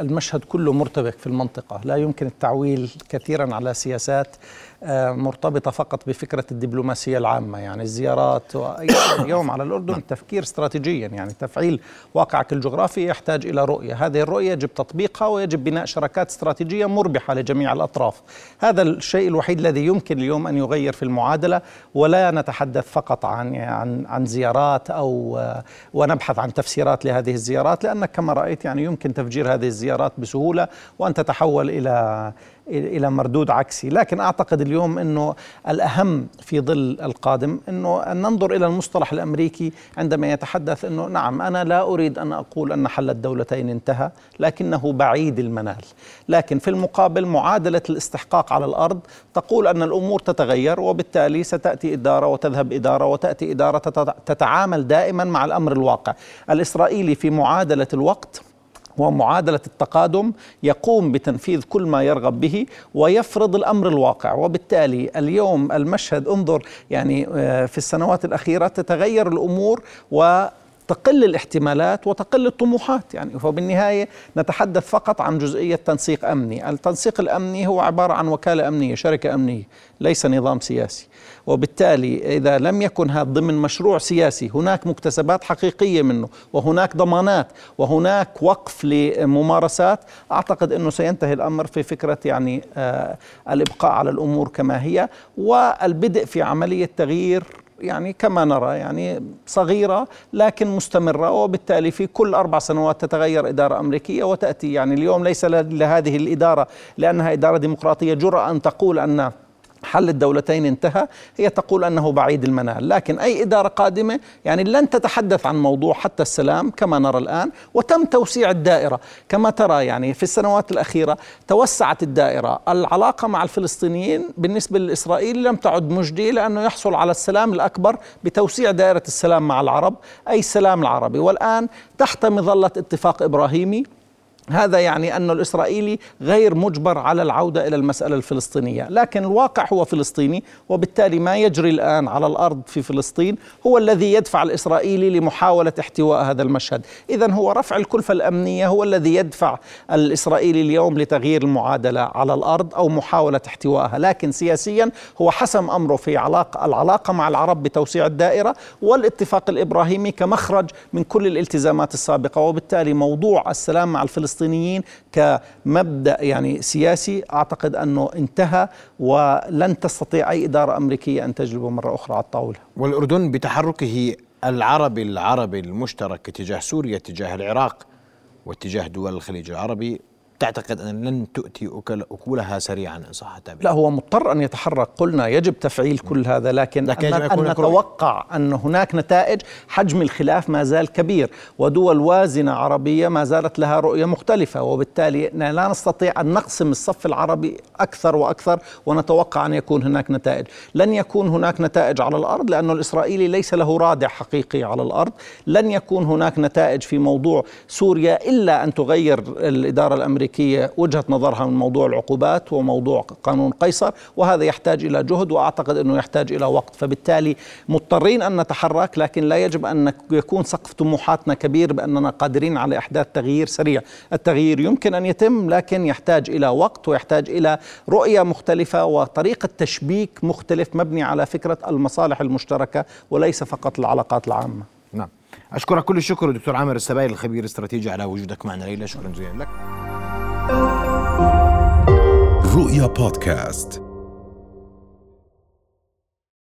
المشهد 0.00 0.44
كله 0.44 0.72
مرتبك 0.72 1.18
في 1.18 1.26
المنطقة، 1.26 1.80
لا 1.84 1.96
يمكن 1.96 2.26
التعويل 2.26 2.90
كثيرا 3.08 3.54
على 3.54 3.74
سياسات 3.74 4.36
آه، 4.82 5.12
مرتبطة 5.12 5.70
فقط 5.70 6.08
بفكرة 6.08 6.44
الدبلوماسية 6.50 7.18
العامة 7.18 7.58
يعني 7.58 7.82
الزيارات 7.82 8.52
اليوم 9.20 9.50
على 9.50 9.62
الأردن 9.62 10.06
تفكير 10.06 10.42
استراتيجيا 10.42 11.08
يعني 11.08 11.32
تفعيل 11.32 11.80
واقعك 12.14 12.52
الجغرافي 12.52 13.08
يحتاج 13.08 13.46
إلى 13.46 13.64
رؤية. 13.64 14.06
هذه 14.06 14.20
الرؤية 14.20 14.52
يجب 14.52 14.74
تطبيقها 14.74 15.28
ويجب 15.28 15.64
بناء 15.64 15.84
شراكات 15.84 16.28
استراتيجية 16.28 16.86
مربحة 16.86 17.34
لجميع 17.34 17.72
الأطراف. 17.72 18.22
هذا 18.58 18.82
الشيء 18.82 19.28
الوحيد 19.28 19.58
الذي 19.58 19.86
يمكن 19.86 20.18
اليوم 20.18 20.46
أن 20.46 20.56
يغير 20.56 20.92
في 20.92 21.02
المعادلة 21.02 21.60
ولا 21.94 22.30
نتحدث 22.30 22.88
فقط 22.88 23.24
عن 23.24 23.56
عن 23.56 24.06
عن 24.06 24.26
زيارات 24.26 24.90
أو 24.90 25.38
آه، 25.38 25.64
ونبحث 25.94 26.38
عن 26.38 26.54
تفسيرات 26.54 27.04
لهذه 27.04 27.30
الزيارات 27.30 27.84
لأنك 27.84 28.10
كما 28.10 28.32
رأيت 28.32 28.64
يعني 28.64 28.84
يمكن 28.84 29.14
تفجير 29.14 29.54
هذه 29.54 29.66
الزيارات 29.66 30.12
بسهولة 30.18 30.68
وأن 30.98 31.14
تتحول 31.14 31.70
إلى 31.70 32.32
إلى 32.68 33.10
مردود 33.10 33.50
عكسي. 33.50 33.88
لكن 33.88 34.20
أعتقد 34.20 34.60
اليوم 34.60 34.98
إنه 34.98 35.34
الأهم 35.68 36.26
في 36.42 36.60
ظل 36.60 36.98
القادم 37.02 37.60
إنه 37.68 38.02
أن 38.02 38.16
ننظر 38.16 38.54
إلى 38.54 38.66
المصطلح 38.66 39.12
الأمريكي 39.12 39.72
عندما 39.96 40.32
يتحدث 40.32 40.84
إنه 40.84 41.06
نعم 41.06 41.42
أنا 41.42 41.64
لا 41.64 41.82
أريد 41.82 42.18
أن 42.18 42.32
أقول 42.32 42.72
أن 42.72 42.88
حل 42.88 43.10
الدولتين 43.10 43.70
انتهى 43.70 44.10
لكنه 44.40 44.92
بعيد 44.92 45.38
المنال. 45.38 45.84
لكن 46.28 46.58
في 46.58 46.70
المقابل 46.70 47.26
معادلة 47.26 47.82
الاستحقاق 47.90 48.52
على 48.52 48.64
الأرض 48.64 49.00
تقول 49.34 49.66
أن 49.66 49.82
الأمور 49.82 50.20
تتغير 50.20 50.80
وبالتالي 50.80 51.44
ستأتي 51.44 51.92
إدارة 51.94 52.26
وتذهب 52.26 52.72
إدارة 52.72 53.06
وتأتي 53.06 53.52
إدارة 53.52 53.78
تتعامل 54.26 54.88
دائما 54.88 55.24
مع 55.24 55.44
الأمر 55.44 55.72
الواقع. 55.72 56.14
الإسرائيلي 56.50 57.14
في 57.14 57.30
معادلة 57.30 57.88
الوقت 57.92 58.42
ومعادلة 58.98 59.60
التقادم 59.66 60.32
يقوم 60.62 61.12
بتنفيذ 61.12 61.62
كل 61.62 61.86
ما 61.86 62.02
يرغب 62.02 62.40
به 62.40 62.66
ويفرض 62.94 63.56
الأمر 63.56 63.88
الواقع. 63.88 64.32
وبالتالي 64.34 65.10
اليوم 65.16 65.72
المشهد 65.72 66.28
انظر 66.28 66.62
يعني 66.90 67.26
آه، 67.34 67.66
في 67.66 67.78
السنوات 67.78 68.24
الأخيرة 68.24 68.68
تتغير 68.68 69.28
الأمور 69.28 69.82
و 70.10 70.46
تقل 70.88 71.24
الاحتمالات 71.24 72.06
وتقل 72.06 72.46
الطموحات. 72.46 73.14
يعني 73.14 73.38
فبالنهاية 73.38 74.08
نتحدث 74.36 74.88
فقط 74.88 75.20
عن 75.20 75.38
جزئية 75.38 75.76
تنسيق 75.76 76.24
أمني. 76.24 76.70
التنسيق 76.70 77.20
الأمني 77.20 77.66
هو 77.66 77.80
عبارة 77.80 78.12
عن 78.12 78.28
وكالة 78.28 78.68
أمنية 78.68 78.94
شركة 78.94 79.34
أمنية 79.34 79.64
ليس 80.00 80.26
نظام 80.26 80.60
سياسي. 80.60 81.06
وبالتالي 81.46 82.36
إذا 82.36 82.58
لم 82.58 82.82
يكن 82.82 83.10
هذا 83.10 83.22
ضمن 83.32 83.54
مشروع 83.54 83.98
سياسي 83.98 84.50
هناك 84.54 84.86
مكتسبات 84.86 85.44
حقيقية 85.44 86.02
منه 86.02 86.28
وهناك 86.52 86.96
ضمانات 86.96 87.46
وهناك 87.78 88.42
وقف 88.42 88.84
لممارسات 88.84 90.00
أعتقد 90.32 90.72
أنه 90.72 90.90
سينتهي 90.90 91.32
الأمر 91.32 91.66
في 91.66 91.82
فكرة 91.82 92.18
يعني 92.24 92.62
آه 92.76 93.18
الإبقاء 93.50 93.90
على 93.92 94.10
الأمور 94.10 94.48
كما 94.48 94.82
هي 94.82 95.08
والبدء 95.38 96.24
في 96.24 96.42
عملية 96.42 96.90
تغيير 96.96 97.44
يعني 97.80 98.12
كما 98.12 98.44
نرى 98.44 98.78
يعني 98.78 99.22
صغيرة 99.46 100.08
لكن 100.32 100.66
مستمرة 100.66 101.30
وبالتالي 101.30 101.90
في 101.90 102.06
كل 102.06 102.34
أربع 102.34 102.58
سنوات 102.58 103.00
تتغير 103.00 103.48
إدارة 103.48 103.80
أمريكية 103.80 104.24
وتأتي. 104.24 104.72
يعني 104.72 104.94
اليوم 104.94 105.24
ليس 105.24 105.44
لهذه 105.44 106.16
الإدارة 106.16 106.66
لأنها 106.98 107.32
إدارة 107.32 107.56
ديمقراطية. 107.56 108.14
جرأة 108.14 108.50
أن 108.50 108.62
تقول 108.62 108.98
أن 108.98 109.30
حل 109.86 110.08
الدولتين 110.08 110.66
انتهى 110.66 111.08
هي 111.36 111.48
تقول 111.48 111.84
أنه 111.84 112.12
بعيد 112.12 112.44
المنال. 112.44 112.88
لكن 112.88 113.18
أي 113.18 113.42
إدارة 113.42 113.68
قادمة 113.68 114.20
يعني 114.44 114.64
لن 114.64 114.90
تتحدث 114.90 115.46
عن 115.46 115.56
موضوع 115.56 115.94
حتى 115.94 116.22
السلام 116.22 116.70
كما 116.70 116.98
نرى 116.98 117.18
الآن 117.18 117.50
وتم 117.74 118.04
توسيع 118.04 118.50
الدائرة. 118.50 119.00
كما 119.28 119.50
ترى 119.50 119.86
يعني 119.86 120.14
في 120.14 120.22
السنوات 120.22 120.72
الأخيرة 120.72 121.18
توسعت 121.48 122.02
الدائرة. 122.02 122.60
العلاقة 122.68 123.28
مع 123.28 123.42
الفلسطينيين 123.42 124.28
بالنسبة 124.36 124.78
للاسرائيلي 124.78 125.42
لم 125.42 125.56
تعد 125.56 125.90
مجدية 125.90 126.30
لأنه 126.30 126.62
يحصل 126.62 126.94
على 126.94 127.10
السلام 127.10 127.52
الأكبر 127.52 127.96
بتوسيع 128.24 128.70
دائرة 128.70 129.02
السلام 129.06 129.48
مع 129.48 129.60
العرب 129.60 129.94
أي 130.28 130.38
السلام 130.38 130.82
العربي. 130.82 131.18
والآن 131.18 131.68
تحت 131.98 132.26
مظله 132.26 132.66
اتفاق 132.66 133.22
إبراهيمي 133.22 133.84
هذا 134.50 134.78
يعني 134.78 135.16
أن 135.16 135.30
الإسرائيلي 135.30 135.98
غير 136.22 136.54
مجبر 136.54 136.98
على 136.98 137.22
العودة 137.22 137.66
إلى 137.66 137.76
المسألة 137.76 138.16
الفلسطينية 138.16 138.86
لكن 138.90 139.24
الواقع 139.24 139.66
هو 139.72 139.84
فلسطيني 139.84 140.44
وبالتالي 140.68 141.18
ما 141.18 141.36
يجري 141.36 141.70
الآن 141.70 142.08
على 142.08 142.26
الأرض 142.26 142.60
في 142.66 142.82
فلسطين 142.82 143.36
هو 143.66 143.78
الذي 143.78 144.12
يدفع 144.12 144.42
الإسرائيلي 144.42 145.10
لمحاولة 145.10 145.72
احتواء 145.80 146.22
هذا 146.22 146.42
المشهد. 146.42 146.86
إذا 147.10 147.30
هو 147.30 147.52
رفع 147.52 147.76
الكلفة 147.76 148.12
الأمنية 148.12 148.66
هو 148.68 148.82
الذي 148.84 149.14
يدفع 149.14 149.58
الإسرائيلي 149.92 150.60
اليوم 150.60 150.98
لتغيير 150.98 151.42
المعادلة 151.42 152.00
على 152.00 152.34
الأرض 152.34 152.74
أو 152.74 152.88
محاولة 152.88 153.40
احتوائها. 153.46 153.98
لكن 153.98 154.32
سياسيا 154.32 154.90
هو 155.22 155.30
حسم 155.30 155.70
أمره 155.70 155.96
في 155.96 156.16
علاقة 156.16 156.64
العلاقة 156.64 157.12
مع 157.12 157.28
العرب 157.28 157.62
بتوسيع 157.62 158.06
الدائرة 158.06 158.54
والاتفاق 158.82 159.50
الإبراهيمي 159.50 160.10
كمخرج 160.10 160.70
من 160.92 161.02
كل 161.02 161.26
الالتزامات 161.26 161.94
السابقة 161.94 162.40
وبالتالي 162.40 162.94
موضوع 162.94 163.50
السلام 163.50 163.92
مع 163.92 164.02
الفلسطينيين 164.02 164.35
الفلسطينيين 164.42 164.82
كمبدأ 165.12 166.22
يعني 166.22 166.62
سياسي 166.62 167.22
أعتقد 167.32 167.76
أنه 167.76 168.10
انتهى 168.16 168.68
ولن 169.00 169.80
تستطيع 169.80 170.30
أي 170.30 170.44
إدارة 170.44 170.76
أمريكية 170.76 171.24
أن 171.24 171.34
تجلبه 171.34 171.70
مرة 171.70 171.94
أخرى 171.94 172.14
على 172.16 172.24
الطاولة. 172.24 172.58
والأردن 172.76 173.30
بتحركه 173.30 174.16
العربي 174.44 175.02
العربي 175.02 175.60
المشترك 175.60 176.28
اتجاه 176.28 176.58
سوريا 176.58 176.96
اتجاه 176.96 177.34
العراق 177.34 177.86
واتجاه 178.46 178.86
دول 178.86 179.14
الخليج 179.14 179.50
العربي 179.50 180.00
تعتقد 180.38 180.80
أن 180.80 181.04
لن 181.04 181.32
تؤتي 181.32 181.70
أكلها 182.10 182.58
سريعا 182.58 182.96
إن 182.96 183.12
صح 183.12 183.36
التعبير. 183.36 183.64
لا 183.64 183.70
هو 183.70 183.90
مضطر 183.90 184.32
أن 184.32 184.42
يتحرك. 184.42 184.88
قلنا 184.96 185.28
يجب 185.28 185.58
تفعيل 185.58 185.98
كل 185.98 186.26
هذا 186.26 186.52
لكن, 186.52 186.84
لكن 186.84 187.14
أن, 187.14 187.22
أن 187.22 187.50
نتوقع 187.50 188.24
أن 188.34 188.52
هناك 188.52 188.94
نتائج 188.94 189.40
حجم 189.68 190.02
الخلاف 190.02 190.50
ما 190.50 190.64
زال 190.64 190.92
كبير 190.92 191.30
ودول 191.58 192.00
وازنة 192.00 192.52
عربية 192.52 193.08
ما 193.08 193.24
زالت 193.24 193.58
لها 193.58 193.80
رؤية 193.80 194.04
مختلفة 194.04 194.62
وبالتالي 194.62 195.28
لا 195.28 195.68
نستطيع 195.68 196.20
أن 196.20 196.26
نقسم 196.32 196.70
الصف 196.70 197.06
العربي 197.06 197.56
أكثر 197.80 198.16
وأكثر 198.16 198.60
ونتوقع 198.86 199.46
أن 199.46 199.54
يكون 199.54 199.82
هناك 199.82 200.10
نتائج. 200.10 200.46
لن 200.74 200.94
يكون 200.94 201.28
هناك 201.28 201.60
نتائج 201.60 202.00
على 202.00 202.16
الأرض 202.16 202.50
لأن 202.50 202.70
الإسرائيلي 202.70 203.28
ليس 203.28 203.54
له 203.54 203.78
رادع 203.78 204.08
حقيقي 204.08 204.62
على 204.62 204.82
الأرض. 204.82 205.12
لن 205.46 205.70
يكون 205.70 206.04
هناك 206.04 206.38
نتائج 206.38 206.82
في 206.82 206.98
موضوع 206.98 207.44
سوريا 207.68 208.28
إلا 208.28 208.64
أن 208.64 208.74
تغير 208.74 209.18
الإدارة 209.18 209.94
الأمريكية. 209.94 210.25
الامريكيه 210.26 210.72
وجهة 210.76 211.04
نظرها 211.08 211.46
من 211.46 211.56
موضوع 211.56 211.86
العقوبات 211.86 212.52
وموضوع 212.52 213.00
قانون 213.22 213.50
قيصر 213.50 213.90
وهذا 214.16 214.44
يحتاج 214.44 214.84
إلى 214.84 215.02
جهد 215.02 215.32
وأعتقد 215.32 215.76
إنه 215.76 215.96
يحتاج 215.96 216.32
إلى 216.32 216.46
وقت. 216.46 216.76
فبالتالي 216.76 217.36
مضطرين 217.68 218.22
أن 218.22 218.40
نتحرك 218.40 218.98
لكن 218.98 219.24
لا 219.24 219.36
يجب 219.36 219.66
أن 219.66 219.92
يكون 220.10 220.44
سقف 220.44 220.72
طموحاتنا 220.72 221.34
كبير 221.34 221.72
بأننا 221.72 222.10
قادرين 222.10 222.56
على 222.56 222.78
إحداث 222.78 223.06
تغيير 223.14 223.46
سريع. 223.46 223.80
التغيير 224.12 224.60
يمكن 224.60 224.94
أن 224.94 225.06
يتم 225.06 225.50
لكن 225.50 225.86
يحتاج 225.86 226.30
إلى 226.30 226.48
وقت 226.48 226.88
ويحتاج 226.88 227.30
إلى 227.30 227.58
رؤية 227.88 228.22
مختلفة 228.22 228.84
وطريقة 228.84 229.48
تشبيك 229.58 230.10
مختلف 230.22 230.68
مبني 230.76 231.02
على 231.02 231.26
فكرة 231.26 231.58
المصالح 231.68 232.20
المشتركة 232.20 232.84
وليس 233.10 233.44
فقط 233.44 233.78
العلاقات 233.78 234.28
العامة. 234.28 234.62
نعم. 234.92 235.08
أشكرك 235.52 235.84
كل 235.84 235.96
الشكر 235.96 236.30
دكتور 236.30 236.56
عامر 236.56 236.76
السبايل 236.76 237.10
الخبير 237.10 237.40
الاستراتيجي 237.40 237.90
على 237.90 238.04
وجودك 238.04 238.46
معنا 238.46 238.64
ليلى. 238.64 238.86
شكرا 238.86 239.08
جزيلا 239.08 239.42
لك. 239.42 239.48
رؤيا 242.54 242.86
بودكاست. 242.86 243.85